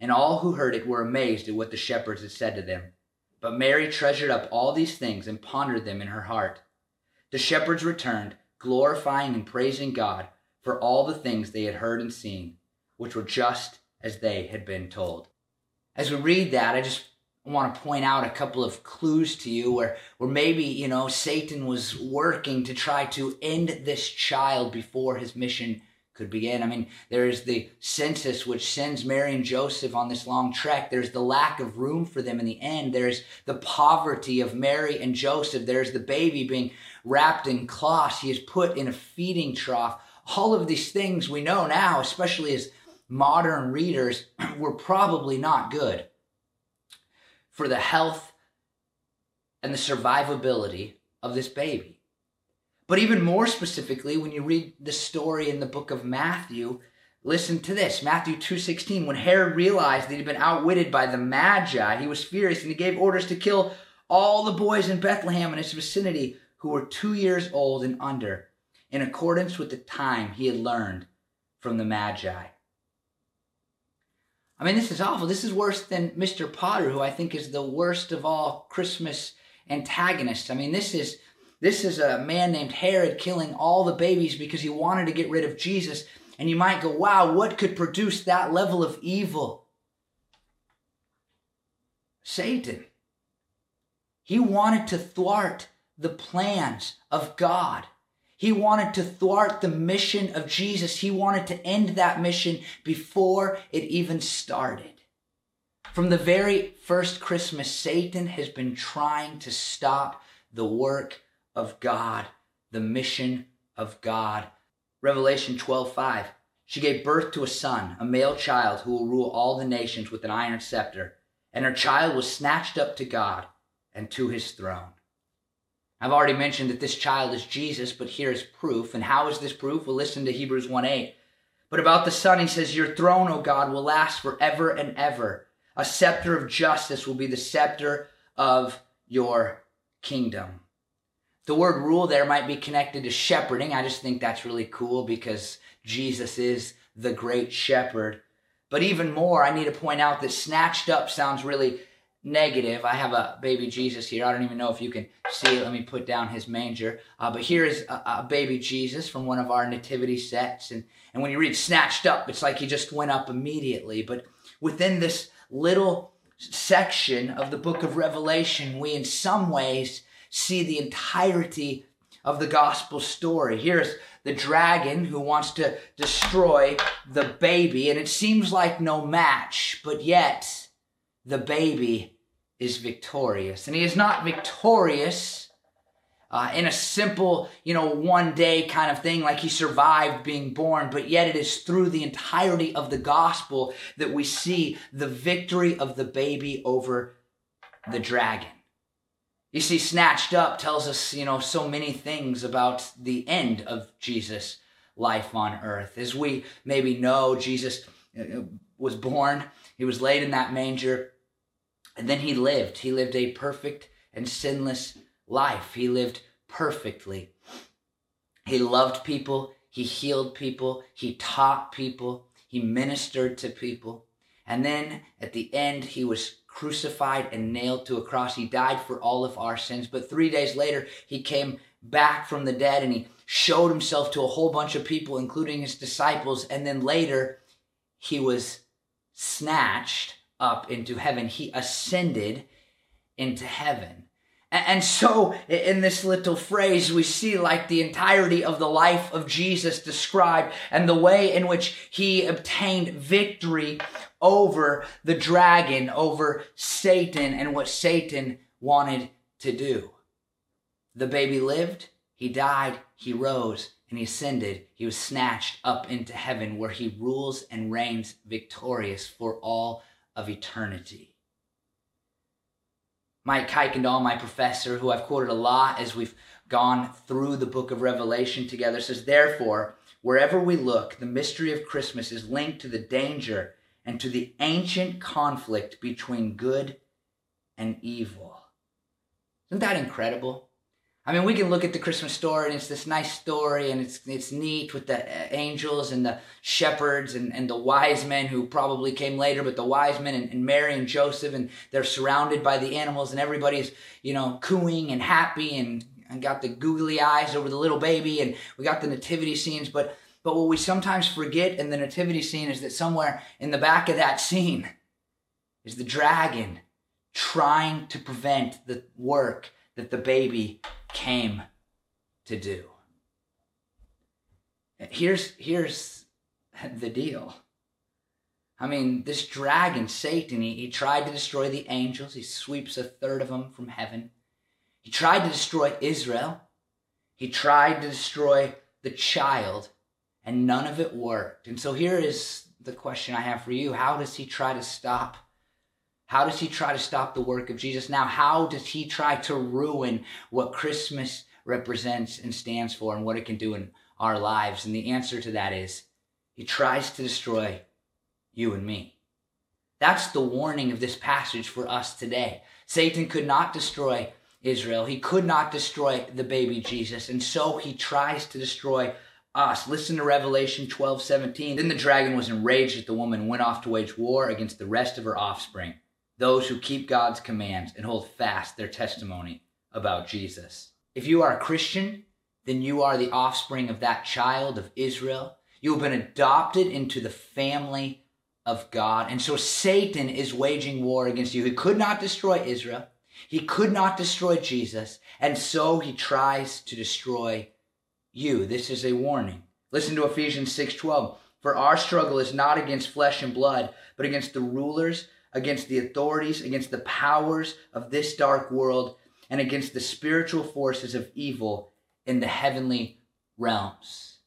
and 0.00 0.10
all 0.10 0.40
who 0.40 0.52
heard 0.52 0.74
it 0.74 0.86
were 0.86 1.02
amazed 1.02 1.48
at 1.48 1.54
what 1.54 1.70
the 1.70 1.76
shepherds 1.76 2.22
had 2.22 2.30
said 2.30 2.54
to 2.56 2.62
them. 2.62 2.92
But 3.40 3.58
Mary 3.58 3.88
treasured 3.90 4.30
up 4.30 4.48
all 4.50 4.72
these 4.72 4.98
things 4.98 5.28
and 5.28 5.40
pondered 5.40 5.84
them 5.84 6.00
in 6.00 6.08
her 6.08 6.22
heart. 6.22 6.60
The 7.30 7.38
shepherds 7.38 7.84
returned, 7.84 8.36
glorifying 8.58 9.34
and 9.34 9.46
praising 9.46 9.92
God 9.92 10.28
for 10.62 10.80
all 10.80 11.06
the 11.06 11.14
things 11.14 11.50
they 11.50 11.64
had 11.64 11.76
heard 11.76 12.00
and 12.00 12.12
seen, 12.12 12.56
which 12.96 13.14
were 13.14 13.22
just 13.22 13.78
as 14.00 14.18
they 14.18 14.46
had 14.46 14.64
been 14.64 14.88
told. 14.88 15.28
As 15.94 16.10
we 16.10 16.16
read 16.16 16.50
that, 16.50 16.74
I 16.74 16.80
just 16.80 17.04
want 17.44 17.74
to 17.74 17.80
point 17.80 18.04
out 18.04 18.26
a 18.26 18.30
couple 18.30 18.64
of 18.64 18.82
clues 18.82 19.36
to 19.36 19.50
you 19.50 19.72
where, 19.72 19.96
where 20.18 20.28
maybe, 20.28 20.64
you 20.64 20.88
know, 20.88 21.08
Satan 21.08 21.66
was 21.66 21.98
working 21.98 22.64
to 22.64 22.74
try 22.74 23.06
to 23.06 23.36
end 23.40 23.82
this 23.84 24.08
child 24.08 24.72
before 24.72 25.16
his 25.16 25.36
mission 25.36 25.82
could 26.16 26.30
be 26.30 26.40
begin. 26.40 26.62
I 26.62 26.66
mean, 26.66 26.86
there's 27.10 27.42
the 27.42 27.68
census 27.78 28.46
which 28.46 28.72
sends 28.72 29.04
Mary 29.04 29.34
and 29.34 29.44
Joseph 29.44 29.94
on 29.94 30.08
this 30.08 30.26
long 30.26 30.52
trek. 30.52 30.90
There's 30.90 31.10
the 31.10 31.20
lack 31.20 31.60
of 31.60 31.78
room 31.78 32.04
for 32.04 32.22
them 32.22 32.40
in 32.40 32.46
the 32.46 32.60
end. 32.60 32.92
There's 32.92 33.22
the 33.44 33.54
poverty 33.54 34.40
of 34.40 34.54
Mary 34.54 35.00
and 35.00 35.14
Joseph. 35.14 35.66
There's 35.66 35.92
the 35.92 36.00
baby 36.00 36.46
being 36.46 36.72
wrapped 37.04 37.46
in 37.46 37.66
cloths. 37.66 38.20
He 38.20 38.30
is 38.30 38.38
put 38.38 38.76
in 38.76 38.88
a 38.88 38.92
feeding 38.92 39.54
trough. 39.54 40.00
All 40.36 40.54
of 40.54 40.66
these 40.66 40.90
things 40.90 41.28
we 41.28 41.42
know 41.42 41.66
now, 41.66 42.00
especially 42.00 42.54
as 42.54 42.70
modern 43.08 43.72
readers, 43.72 44.26
were 44.58 44.72
probably 44.72 45.38
not 45.38 45.70
good 45.70 46.06
for 47.50 47.68
the 47.68 47.76
health 47.76 48.32
and 49.62 49.72
the 49.72 49.78
survivability 49.78 50.94
of 51.22 51.34
this 51.34 51.48
baby. 51.48 51.95
But 52.88 52.98
even 53.00 53.22
more 53.22 53.46
specifically, 53.46 54.16
when 54.16 54.32
you 54.32 54.42
read 54.42 54.74
the 54.78 54.92
story 54.92 55.50
in 55.50 55.60
the 55.60 55.66
book 55.66 55.90
of 55.90 56.04
Matthew, 56.04 56.80
listen 57.24 57.58
to 57.60 57.74
this. 57.74 58.02
Matthew 58.02 58.36
2:16, 58.36 59.06
when 59.06 59.16
Herod 59.16 59.56
realized 59.56 60.08
that 60.08 60.14
he'd 60.14 60.24
been 60.24 60.36
outwitted 60.36 60.92
by 60.92 61.06
the 61.06 61.18
Magi, 61.18 62.00
he 62.00 62.06
was 62.06 62.22
furious 62.22 62.60
and 62.60 62.68
he 62.68 62.76
gave 62.76 62.96
orders 62.98 63.26
to 63.26 63.34
kill 63.36 63.74
all 64.08 64.44
the 64.44 64.52
boys 64.52 64.88
in 64.88 65.00
Bethlehem 65.00 65.50
and 65.50 65.58
its 65.58 65.72
vicinity 65.72 66.36
who 66.58 66.68
were 66.68 66.86
2 66.86 67.14
years 67.14 67.50
old 67.52 67.82
and 67.82 67.96
under, 68.00 68.50
in 68.90 69.02
accordance 69.02 69.58
with 69.58 69.70
the 69.70 69.76
time 69.76 70.32
he 70.32 70.46
had 70.46 70.56
learned 70.56 71.08
from 71.58 71.78
the 71.78 71.84
Magi. 71.84 72.44
I 74.58 74.64
mean, 74.64 74.76
this 74.76 74.92
is 74.92 75.00
awful. 75.00 75.26
This 75.26 75.42
is 75.42 75.52
worse 75.52 75.82
than 75.82 76.10
Mr. 76.10 76.50
Potter, 76.50 76.90
who 76.90 77.00
I 77.00 77.10
think 77.10 77.34
is 77.34 77.50
the 77.50 77.62
worst 77.66 78.12
of 78.12 78.24
all 78.24 78.68
Christmas 78.70 79.32
antagonists. 79.68 80.50
I 80.50 80.54
mean, 80.54 80.70
this 80.70 80.94
is 80.94 81.18
this 81.60 81.84
is 81.84 81.98
a 81.98 82.18
man 82.18 82.52
named 82.52 82.72
Herod 82.72 83.18
killing 83.18 83.54
all 83.54 83.84
the 83.84 83.94
babies 83.94 84.36
because 84.36 84.60
he 84.60 84.68
wanted 84.68 85.06
to 85.06 85.12
get 85.12 85.30
rid 85.30 85.44
of 85.44 85.56
Jesus. 85.56 86.04
And 86.38 86.50
you 86.50 86.56
might 86.56 86.82
go, 86.82 86.90
wow, 86.90 87.32
what 87.32 87.56
could 87.56 87.76
produce 87.76 88.24
that 88.24 88.52
level 88.52 88.84
of 88.84 88.98
evil? 89.00 89.66
Satan. 92.22 92.84
He 94.22 94.38
wanted 94.38 94.86
to 94.88 94.98
thwart 94.98 95.68
the 95.96 96.10
plans 96.10 96.96
of 97.10 97.36
God. 97.36 97.86
He 98.36 98.52
wanted 98.52 98.92
to 98.94 99.02
thwart 99.02 99.62
the 99.62 99.68
mission 99.68 100.34
of 100.34 100.46
Jesus. 100.46 100.98
He 100.98 101.10
wanted 101.10 101.46
to 101.46 101.66
end 101.66 101.90
that 101.90 102.20
mission 102.20 102.60
before 102.84 103.58
it 103.72 103.84
even 103.84 104.20
started. 104.20 104.92
From 105.94 106.10
the 106.10 106.18
very 106.18 106.74
first 106.84 107.20
Christmas, 107.20 107.70
Satan 107.70 108.26
has 108.26 108.50
been 108.50 108.74
trying 108.74 109.38
to 109.38 109.50
stop 109.50 110.20
the 110.52 110.66
work 110.66 111.22
of 111.56 111.80
God, 111.80 112.26
the 112.70 112.80
mission 112.80 113.46
of 113.76 114.00
God. 114.00 114.46
Revelation 115.02 115.58
12:5. 115.58 116.26
She 116.64 116.80
gave 116.80 117.04
birth 117.04 117.32
to 117.32 117.44
a 117.44 117.48
son, 117.48 117.96
a 117.98 118.04
male 118.04 118.36
child 118.36 118.80
who 118.80 118.92
will 118.92 119.06
rule 119.06 119.30
all 119.30 119.56
the 119.56 119.64
nations 119.64 120.10
with 120.10 120.24
an 120.24 120.30
iron 120.30 120.60
scepter, 120.60 121.16
and 121.52 121.64
her 121.64 121.72
child 121.72 122.14
was 122.14 122.32
snatched 122.32 122.76
up 122.76 122.96
to 122.96 123.04
God 123.04 123.46
and 123.94 124.10
to 124.10 124.28
his 124.28 124.52
throne. 124.52 124.92
I've 126.00 126.12
already 126.12 126.34
mentioned 126.34 126.68
that 126.70 126.80
this 126.80 126.96
child 126.96 127.32
is 127.32 127.46
Jesus, 127.46 127.92
but 127.92 128.08
here 128.08 128.30
is 128.30 128.42
proof. 128.42 128.94
And 128.94 129.04
how 129.04 129.28
is 129.28 129.38
this 129.38 129.54
proof? 129.54 129.86
Well, 129.86 129.96
listen 129.96 130.26
to 130.26 130.32
Hebrews 130.32 130.68
1:8. 130.68 131.14
But 131.70 131.80
about 131.80 132.04
the 132.04 132.10
son, 132.10 132.38
he 132.38 132.46
says, 132.46 132.76
Your 132.76 132.94
throne, 132.94 133.30
O 133.30 133.40
God, 133.40 133.72
will 133.72 133.82
last 133.82 134.20
forever 134.20 134.70
and 134.70 134.96
ever. 134.96 135.46
A 135.74 135.84
scepter 135.84 136.36
of 136.36 136.48
justice 136.48 137.06
will 137.06 137.14
be 137.14 137.26
the 137.26 137.36
scepter 137.36 138.08
of 138.36 138.80
your 139.06 139.64
kingdom. 140.02 140.60
The 141.46 141.54
word 141.54 141.82
rule 141.82 142.06
there 142.06 142.24
might 142.24 142.46
be 142.46 142.56
connected 142.56 143.04
to 143.04 143.10
shepherding. 143.10 143.72
I 143.72 143.82
just 143.82 144.02
think 144.02 144.20
that's 144.20 144.44
really 144.44 144.66
cool 144.66 145.04
because 145.04 145.58
Jesus 145.84 146.38
is 146.38 146.74
the 146.96 147.12
great 147.12 147.52
shepherd. 147.52 148.22
But 148.68 148.82
even 148.82 149.14
more, 149.14 149.44
I 149.44 149.54
need 149.54 149.66
to 149.66 149.72
point 149.72 150.00
out 150.00 150.20
that 150.20 150.32
snatched 150.32 150.88
up 150.88 151.08
sounds 151.08 151.44
really 151.44 151.80
negative. 152.24 152.84
I 152.84 152.94
have 152.94 153.12
a 153.12 153.38
baby 153.40 153.68
Jesus 153.68 154.08
here. 154.08 154.24
I 154.24 154.32
don't 154.32 154.42
even 154.42 154.58
know 154.58 154.72
if 154.72 154.82
you 154.82 154.90
can 154.90 155.06
see 155.30 155.56
it. 155.56 155.62
Let 155.62 155.72
me 155.72 155.82
put 155.82 156.04
down 156.04 156.28
his 156.28 156.48
manger. 156.48 156.98
Uh, 157.20 157.30
but 157.30 157.42
here 157.42 157.64
is 157.64 157.84
a, 157.88 157.94
a, 157.94 158.26
baby 158.28 158.58
Jesus 158.58 159.08
from 159.08 159.26
one 159.26 159.38
of 159.38 159.52
our 159.52 159.70
nativity 159.70 160.18
sets. 160.18 160.72
And, 160.72 160.82
and 161.14 161.22
when 161.22 161.30
you 161.30 161.38
read 161.38 161.54
snatched 161.54 162.04
up, 162.04 162.28
it's 162.28 162.42
like 162.42 162.58
he 162.58 162.66
just 162.66 162.92
went 162.92 163.12
up 163.12 163.30
immediately. 163.30 164.02
But 164.02 164.26
within 164.60 164.98
this 164.98 165.30
little 165.50 166.14
section 166.36 167.30
of 167.30 167.52
the 167.52 167.58
book 167.58 167.84
of 167.84 167.96
Revelation, 167.96 168.80
we 168.80 168.94
in 168.94 169.04
some 169.04 169.48
ways 169.48 170.02
see 170.36 170.62
the 170.62 170.78
entirety 170.78 171.86
of 172.24 172.38
the 172.38 172.46
gospel 172.46 173.00
story. 173.00 173.58
Here's 173.58 173.94
the 174.24 174.34
dragon 174.34 175.04
who 175.04 175.20
wants 175.20 175.52
to 175.52 175.78
destroy 175.96 176.76
the 177.10 177.24
baby, 177.24 177.88
and 177.90 177.98
it 177.98 178.08
seems 178.08 178.52
like 178.52 178.80
no 178.80 179.06
match, 179.06 179.80
but 179.84 180.02
yet 180.02 180.68
the 181.24 181.38
baby 181.38 182.18
is 182.58 182.78
victorious. 182.78 183.66
And 183.66 183.76
he 183.76 183.82
is 183.82 183.96
not 183.96 184.24
victorious 184.24 185.48
uh, 186.30 186.50
in 186.54 186.66
a 186.66 186.72
simple, 186.72 187.48
you 187.62 187.72
know, 187.72 187.86
one 187.86 188.34
day 188.34 188.66
kind 188.66 188.90
of 188.90 189.00
thing, 189.00 189.20
like 189.20 189.38
he 189.38 189.48
survived 189.48 190.24
being 190.24 190.52
born, 190.52 190.90
but 190.90 191.08
yet 191.08 191.28
it 191.28 191.36
is 191.36 191.58
through 191.58 191.90
the 191.90 192.02
entirety 192.02 192.74
of 192.74 192.90
the 192.90 192.98
gospel 192.98 193.72
that 193.96 194.12
we 194.12 194.24
see 194.24 194.76
the 194.92 195.06
victory 195.06 195.78
of 195.78 195.96
the 195.96 196.04
baby 196.04 196.62
over 196.64 197.16
the 197.90 198.00
dragon. 198.00 198.48
You 199.52 199.60
see, 199.60 199.78
Snatched 199.78 200.34
Up 200.34 200.58
tells 200.58 200.86
us, 200.88 201.14
you 201.14 201.24
know, 201.24 201.38
so 201.38 201.68
many 201.68 201.92
things 201.92 202.44
about 202.44 202.90
the 202.98 203.26
end 203.28 203.62
of 203.62 203.90
Jesus' 203.98 204.58
life 204.96 205.34
on 205.34 205.60
earth. 205.62 205.96
As 205.96 206.14
we 206.14 206.44
maybe 206.64 206.98
know, 206.98 207.36
Jesus 207.36 207.84
uh, 208.18 208.42
was 208.78 208.96
born, 208.96 209.44
he 209.78 209.84
was 209.84 210.02
laid 210.02 210.22
in 210.22 210.30
that 210.32 210.52
manger, 210.52 211.12
and 211.96 212.08
then 212.08 212.20
he 212.20 212.34
lived. 212.34 212.78
He 212.78 212.92
lived 212.92 213.14
a 213.14 213.32
perfect 213.32 213.88
and 214.12 214.28
sinless 214.28 214.98
life. 215.26 215.74
He 215.74 215.88
lived 215.88 216.20
perfectly. 216.48 217.30
He 218.46 218.58
loved 218.58 219.04
people, 219.04 219.52
he 219.70 219.82
healed 219.82 220.34
people, 220.34 220.84
he 220.94 221.14
taught 221.16 221.72
people, 221.72 222.26
he 222.46 222.60
ministered 222.60 223.36
to 223.38 223.48
people. 223.48 224.06
And 224.46 224.64
then 224.64 225.02
at 225.20 225.32
the 225.32 225.52
end, 225.54 225.84
he 225.84 226.04
was 226.04 226.36
crucified 226.46 227.28
and 227.32 227.52
nailed 227.52 227.86
to 227.86 227.98
a 227.98 228.02
cross. 228.02 228.34
He 228.34 228.46
died 228.46 228.80
for 228.80 229.00
all 229.00 229.24
of 229.24 229.36
our 229.36 229.56
sins. 229.56 229.86
But 229.86 230.08
three 230.08 230.30
days 230.30 230.56
later, 230.56 230.86
he 231.06 231.22
came 231.22 231.58
back 231.82 232.28
from 232.28 232.44
the 232.44 232.52
dead 232.52 232.82
and 232.82 232.92
he 232.92 233.08
showed 233.26 233.68
himself 233.68 234.10
to 234.12 234.22
a 234.22 234.28
whole 234.28 234.50
bunch 234.50 234.74
of 234.74 234.84
people, 234.84 235.18
including 235.18 235.60
his 235.60 235.74
disciples. 235.74 236.44
And 236.46 236.66
then 236.66 236.80
later, 236.80 237.40
he 237.98 238.20
was 238.20 238.60
snatched 239.12 240.14
up 240.38 240.70
into 240.70 240.96
heaven. 240.96 241.28
He 241.28 241.50
ascended 241.52 242.44
into 243.16 243.44
heaven. 243.44 244.05
And 244.52 244.84
so, 244.84 245.34
in 245.48 245.80
this 245.80 246.04
little 246.04 246.36
phrase, 246.36 246.92
we 246.92 247.02
see 247.02 247.36
like 247.36 247.66
the 247.66 247.82
entirety 247.82 248.44
of 248.44 248.60
the 248.60 248.68
life 248.68 249.12
of 249.12 249.26
Jesus 249.26 249.82
described 249.82 250.54
and 250.70 250.88
the 250.88 250.94
way 250.94 251.34
in 251.34 251.48
which 251.48 251.88
he 251.90 252.26
obtained 252.26 252.90
victory 252.90 253.80
over 254.22 254.84
the 255.02 255.16
dragon, 255.16 255.90
over 255.90 256.44
Satan, 256.54 257.34
and 257.34 257.54
what 257.54 257.68
Satan 257.68 258.38
wanted 258.60 259.10
to 259.40 259.50
do. 259.50 259.90
The 260.94 261.08
baby 261.08 261.40
lived, 261.40 261.88
he 262.14 262.28
died, 262.28 262.78
he 262.94 263.12
rose, 263.12 263.72
and 263.90 263.98
he 263.98 264.04
ascended. 264.04 264.66
He 264.74 264.86
was 264.86 264.96
snatched 264.96 265.58
up 265.64 265.90
into 265.90 266.12
heaven 266.12 266.56
where 266.56 266.70
he 266.70 266.96
rules 266.98 267.42
and 267.50 267.72
reigns 267.72 268.14
victorious 268.24 269.08
for 269.08 269.38
all 269.40 269.82
of 270.14 270.30
eternity. 270.30 271.15
Mike 273.26 273.50
Kuykendall, 273.50 274.00
my 274.02 274.14
professor, 274.16 274.78
who 274.78 274.92
I've 274.92 275.02
quoted 275.02 275.30
a 275.30 275.34
lot 275.34 275.80
as 275.80 275.96
we've 275.96 276.14
gone 276.48 276.92
through 276.92 277.34
the 277.34 277.44
book 277.44 277.72
of 277.72 277.82
Revelation 277.82 278.46
together, 278.46 278.80
says, 278.80 279.04
Therefore, 279.04 279.74
wherever 280.00 280.38
we 280.38 280.54
look, 280.54 281.00
the 281.00 281.06
mystery 281.06 281.52
of 281.52 281.66
Christmas 281.66 282.12
is 282.12 282.28
linked 282.28 282.60
to 282.60 282.68
the 282.68 282.78
danger 282.78 283.54
and 283.84 284.00
to 284.00 284.08
the 284.08 284.32
ancient 284.38 285.00
conflict 285.00 285.80
between 285.80 286.36
good 286.36 286.76
and 287.58 287.78
evil. 287.82 288.44
Isn't 289.50 289.58
that 289.58 289.76
incredible? 289.76 290.48
I 291.08 291.12
mean, 291.12 291.22
we 291.22 291.34
can 291.34 291.50
look 291.50 291.62
at 291.62 291.72
the 291.72 291.78
Christmas 291.78 292.12
story 292.12 292.46
and 292.46 292.54
it's 292.56 292.66
this 292.66 292.84
nice 292.84 293.12
story 293.12 293.70
and 293.70 293.80
it's 293.80 294.00
it's 294.08 294.32
neat 294.32 294.74
with 294.74 294.88
the 294.88 295.04
uh, 295.04 295.28
angels 295.30 295.92
and 295.92 296.04
the 296.04 296.18
shepherds 296.40 297.14
and, 297.14 297.32
and 297.32 297.48
the 297.48 297.56
wise 297.56 298.04
men 298.04 298.26
who 298.26 298.48
probably 298.48 298.90
came 298.90 299.16
later, 299.16 299.44
but 299.44 299.54
the 299.54 299.64
wise 299.64 300.00
men 300.00 300.16
and, 300.16 300.32
and 300.32 300.44
Mary 300.44 300.74
and 300.74 300.88
Joseph 300.88 301.32
and 301.32 301.50
they're 301.70 301.84
surrounded 301.84 302.42
by 302.42 302.58
the 302.58 302.76
animals 302.76 303.12
and 303.12 303.20
everybody's, 303.20 303.70
you 304.02 304.14
know, 304.14 304.40
cooing 304.42 304.90
and 304.90 305.00
happy 305.00 305.56
and, 305.56 305.84
and 306.10 306.20
got 306.20 306.42
the 306.42 306.48
googly 306.48 307.00
eyes 307.00 307.36
over 307.36 307.48
the 307.48 307.56
little 307.56 307.78
baby 307.78 308.20
and 308.20 308.34
we 308.58 308.64
got 308.64 308.80
the 308.80 308.88
nativity 308.88 309.36
scenes, 309.36 309.68
but 309.68 309.96
but 310.24 310.34
what 310.34 310.48
we 310.48 310.56
sometimes 310.56 311.06
forget 311.06 311.60
in 311.60 311.70
the 311.70 311.76
nativity 311.76 312.20
scene 312.20 312.50
is 312.50 312.62
that 312.62 312.72
somewhere 312.72 313.22
in 313.38 313.52
the 313.52 313.58
back 313.58 313.88
of 313.88 313.94
that 313.94 314.20
scene 314.20 314.68
is 315.64 315.76
the 315.76 315.84
dragon 315.84 316.58
trying 317.14 317.86
to 317.86 318.00
prevent 318.00 318.66
the 318.66 318.82
work 318.96 319.52
that 319.76 319.92
the 319.92 319.98
baby 319.98 320.60
came 320.96 321.42
to 322.24 322.40
do. 322.40 322.64
Here's, 324.78 325.32
here's 325.36 326.06
the 326.74 326.88
deal. 326.88 327.34
I 328.58 328.66
mean, 328.66 329.04
this 329.04 329.26
dragon, 329.26 329.88
Satan, 329.88 330.40
he, 330.40 330.54
he 330.54 330.70
tried 330.70 331.04
to 331.04 331.12
destroy 331.12 331.50
the 331.50 331.66
angels. 331.68 332.14
He 332.14 332.22
sweeps 332.22 332.78
a 332.78 332.84
third 332.84 333.20
of 333.20 333.28
them 333.28 333.50
from 333.50 333.68
heaven. 333.68 334.10
He 334.80 334.90
tried 334.90 335.24
to 335.24 335.28
destroy 335.28 335.76
Israel. 335.82 336.40
He 337.14 337.28
tried 337.28 337.82
to 337.82 337.90
destroy 337.90 338.54
the 338.82 338.90
child, 338.90 339.68
and 340.24 340.46
none 340.46 340.66
of 340.66 340.80
it 340.80 340.94
worked. 340.94 341.46
And 341.46 341.60
so 341.60 341.74
here 341.74 341.98
is 341.98 342.46
the 342.58 342.72
question 342.72 343.14
I 343.14 343.20
have 343.20 343.44
for 343.44 343.52
you 343.52 343.74
How 343.74 343.98
does 343.98 344.14
he 344.14 344.24
try 344.24 344.54
to 344.54 344.62
stop 344.62 345.18
how 346.06 346.24
does 346.24 346.38
he 346.38 346.46
try 346.46 346.72
to 346.72 346.78
stop 346.78 347.14
the 347.14 347.20
work 347.20 347.50
of 347.50 347.56
Jesus? 347.56 347.88
Now, 347.88 348.04
how 348.04 348.46
does 348.46 348.64
he 348.64 348.86
try 348.86 349.16
to 349.16 349.34
ruin 349.34 350.04
what 350.30 350.52
Christmas 350.52 351.24
represents 351.44 352.20
and 352.20 352.32
stands 352.32 352.74
for 352.74 352.94
and 352.94 353.04
what 353.04 353.16
it 353.16 353.24
can 353.24 353.36
do 353.36 353.54
in 353.54 353.72
our 353.98 354.18
lives? 354.18 354.64
And 354.64 354.74
the 354.74 354.90
answer 354.92 355.20
to 355.20 355.32
that 355.32 355.52
is 355.52 355.82
he 356.34 356.44
tries 356.44 356.92
to 356.92 357.02
destroy 357.02 357.60
you 358.32 358.54
and 358.54 358.64
me. 358.64 358.98
That's 359.80 360.08
the 360.08 360.20
warning 360.20 360.70
of 360.70 360.78
this 360.78 360.96
passage 360.96 361.48
for 361.48 361.68
us 361.68 361.94
today. 361.98 362.42
Satan 362.66 363.08
could 363.08 363.26
not 363.26 363.52
destroy 363.52 364.12
Israel. 364.42 364.84
He 364.84 365.00
could 365.00 365.24
not 365.24 365.50
destroy 365.50 366.06
the 366.14 366.24
baby 366.24 366.60
Jesus. 366.60 367.08
And 367.08 367.20
so 367.20 367.58
he 367.58 367.74
tries 367.74 368.26
to 368.26 368.38
destroy 368.38 368.94
us. 369.34 369.66
Listen 369.66 369.96
to 369.96 370.04
Revelation 370.04 370.68
12, 370.68 371.02
17. 371.02 371.56
Then 371.56 371.68
the 371.68 371.74
dragon 371.74 372.16
was 372.16 372.28
enraged 372.28 372.78
at 372.78 372.86
the 372.86 372.94
woman 372.94 373.26
went 373.26 373.42
off 373.42 373.62
to 373.62 373.70
wage 373.70 373.98
war 373.98 374.30
against 374.30 374.58
the 374.58 374.66
rest 374.66 374.98
of 374.98 375.04
her 375.04 375.18
offspring 375.18 375.74
those 376.18 376.48
who 376.48 376.58
keep 376.58 376.88
God's 376.88 377.20
commands 377.20 377.72
and 377.76 377.84
hold 377.84 378.10
fast 378.12 378.56
their 378.56 378.68
testimony 378.68 379.42
about 379.72 380.08
Jesus. 380.08 380.72
If 380.94 381.06
you 381.06 381.22
are 381.22 381.36
a 381.36 381.40
Christian, 381.40 382.04
then 382.46 382.62
you 382.62 382.82
are 382.82 382.96
the 382.96 383.10
offspring 383.10 383.68
of 383.68 383.80
that 383.80 384.04
child 384.04 384.56
of 384.56 384.70
Israel. 384.76 385.36
You 385.60 385.72
have 385.72 385.82
been 385.82 385.92
adopted 385.92 386.68
into 386.68 387.00
the 387.00 387.10
family 387.10 388.04
of 388.46 388.70
God. 388.70 389.10
And 389.10 389.20
so 389.20 389.36
Satan 389.36 390.08
is 390.08 390.32
waging 390.32 390.84
war 390.84 391.06
against 391.08 391.34
you. 391.34 391.44
He 391.44 391.50
could 391.50 391.76
not 391.76 392.00
destroy 392.00 392.42
Israel. 392.44 392.86
He 393.28 393.40
could 393.40 393.72
not 393.72 393.96
destroy 393.96 394.36
Jesus. 394.36 395.00
And 395.20 395.36
so 395.36 395.80
he 395.80 395.92
tries 395.92 396.60
to 396.62 396.76
destroy 396.76 397.48
you. 398.12 398.46
This 398.46 398.70
is 398.70 398.84
a 398.84 398.92
warning. 398.92 399.42
Listen 399.72 399.96
to 399.96 400.06
Ephesians 400.06 400.52
6:12. 400.52 401.18
For 401.40 401.56
our 401.56 401.76
struggle 401.76 402.18
is 402.18 402.32
not 402.32 402.58
against 402.58 402.90
flesh 402.90 403.22
and 403.22 403.34
blood, 403.34 403.74
but 403.96 404.06
against 404.06 404.32
the 404.32 404.40
rulers, 404.40 405.08
against 405.36 405.68
the 405.68 405.78
authorities, 405.78 406.40
against 406.40 406.70
the 406.70 406.78
powers 406.78 407.56
of 407.74 407.90
this 407.90 408.16
dark 408.16 408.50
world, 408.50 408.96
and 409.28 409.40
against 409.40 409.74
the 409.74 409.80
spiritual 409.80 410.42
forces 410.42 410.94
of 410.94 411.10
evil 411.14 411.72
in 412.06 412.20
the 412.20 412.26
heavenly 412.26 413.00
realms. 413.36 414.18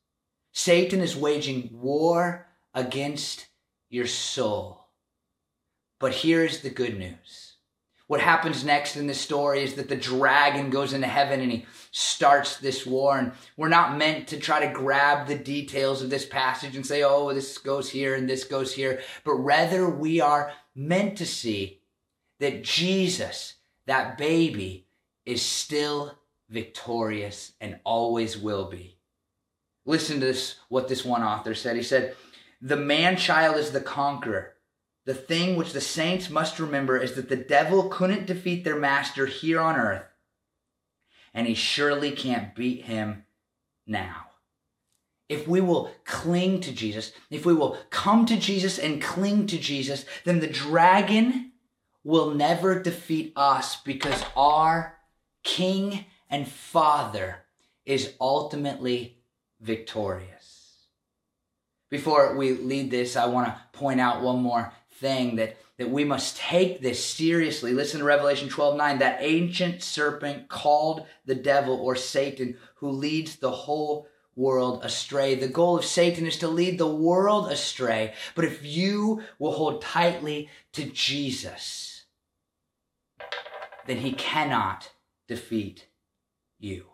Satan 0.52 1.02
is 1.02 1.16
waging 1.16 1.70
war 1.74 2.48
against 2.74 3.48
your 3.90 4.06
soul. 4.06 4.88
But 6.00 6.14
here's 6.14 6.62
the 6.62 6.70
good 6.70 6.98
news 6.98 7.50
what 8.10 8.22
happens 8.22 8.66
next 8.66 8.96
in 8.96 9.06
this 9.06 9.22
story 9.22 9.62
is 9.62 9.76
that 9.76 9.88
the 9.88 9.96
dragon 9.96 10.72
goes 10.72 10.94
into 10.94 11.06
heaven 11.06 11.42
and 11.42 11.52
he 11.52 11.68
starts 11.92 12.58
this 12.58 12.84
war. 12.84 13.20
And 13.20 13.34
we're 13.56 13.68
not 13.68 14.00
meant 14.00 14.28
to 14.30 14.40
try 14.40 14.66
to 14.66 14.74
grab 14.74 15.28
the 15.28 15.38
details 15.38 16.02
of 16.02 16.10
this 16.10 16.26
passage 16.26 16.76
and 16.76 16.84
say, 16.84 17.04
oh, 17.04 17.32
this 17.32 17.60
goes 17.60 17.88
here 17.88 18.16
and 18.16 18.28
this 18.28 18.46
goes 18.46 18.74
here. 18.74 19.04
But 19.24 19.36
rather, 19.36 19.88
we 19.88 20.20
are 20.22 20.52
meant 20.80 21.18
to 21.18 21.26
see 21.26 21.82
that 22.40 22.64
Jesus, 22.64 23.56
that 23.86 24.18
baby, 24.18 24.88
is 25.26 25.42
still 25.42 26.18
victorious 26.50 27.54
and 27.60 27.80
always 27.84 28.38
will 28.38 28.70
be. 28.70 28.98
Listen 29.86 30.20
to 30.20 30.28
this, 30.28 30.56
what 30.70 30.88
this 30.88 31.06
one 31.06 31.24
author 31.24 31.54
said. 31.54 31.76
He 31.76 31.84
said, 31.84 32.16
The 32.62 32.76
man 32.76 33.18
child 33.18 33.58
is 33.58 33.72
the 33.72 33.82
conqueror 33.82 34.56
the 35.10 35.16
thing 35.16 35.56
which 35.56 35.74
the 35.74 35.82
saints 35.82 36.30
must 36.30 36.60
remember 36.60 36.96
is 36.96 37.16
that 37.16 37.30
the 37.30 37.36
devil 37.36 37.90
couldn't 37.90 38.28
defeat 38.28 38.64
their 38.64 38.78
master 38.78 39.26
here 39.26 39.60
on 39.60 39.76
earth, 39.76 40.06
and 41.34 41.48
he 41.48 41.56
surely 41.56 42.12
can't 42.12 42.54
beat 42.54 42.86
him 42.86 43.26
now. 43.88 44.29
If 45.30 45.48
we 45.48 45.62
will 45.62 45.92
cling 46.06 46.60
to 46.62 46.72
Jesus, 46.72 47.12
if 47.30 47.46
we 47.46 47.54
will 47.54 47.78
come 47.92 48.26
to 48.26 48.36
Jesus 48.36 48.80
and 48.80 49.02
cling 49.02 49.46
to 49.48 49.60
Jesus, 49.60 50.04
then 50.26 50.40
the 50.40 50.48
dragon 50.48 51.52
will 52.04 52.34
never 52.34 52.82
defeat 52.82 53.32
us 53.36 53.78
because 53.78 54.24
our 54.36 54.98
King 55.44 56.06
and 56.30 56.48
Father 56.48 57.44
is 57.86 58.14
ultimately 58.20 59.20
victorious. 59.62 60.88
Before 61.90 62.36
we 62.36 62.54
lead 62.54 62.90
this, 62.92 63.16
I 63.16 63.26
want 63.28 63.48
to 63.48 63.60
point 63.72 64.00
out 64.00 64.22
one 64.22 64.42
more 64.42 64.72
thing 64.94 65.38
that, 65.38 65.58
that 65.78 65.90
we 65.90 66.04
must 66.04 66.38
take 66.38 66.82
this 66.82 67.04
seriously. 67.04 67.74
Listen 67.74 68.00
to 68.00 68.06
Revelation 68.06 68.50
12 68.50 68.78
9. 68.78 69.00
That 69.00 69.18
ancient 69.22 69.82
serpent 69.82 70.50
called 70.50 71.06
the 71.26 71.36
devil 71.36 71.76
or 71.76 71.96
Satan, 71.96 72.58
who 72.76 72.90
leads 72.90 73.38
the 73.38 73.52
whole 73.52 74.08
world 74.40 74.86
astray. 74.86 75.36
The 75.36 75.50
goal 75.50 75.78
of 75.78 75.84
Satan 75.84 76.26
is 76.26 76.38
to 76.38 76.48
lead 76.48 76.78
the 76.78 76.88
world 76.88 77.52
astray. 77.52 78.14
But 78.36 78.46
if 78.46 78.66
you 78.66 79.22
will 79.38 79.52
hold 79.52 79.82
tightly 79.82 80.50
to 80.74 80.86
Jesus, 80.86 82.06
then 83.86 83.98
he 83.98 84.14
cannot 84.14 84.92
defeat 85.28 85.88
you. 86.58 86.86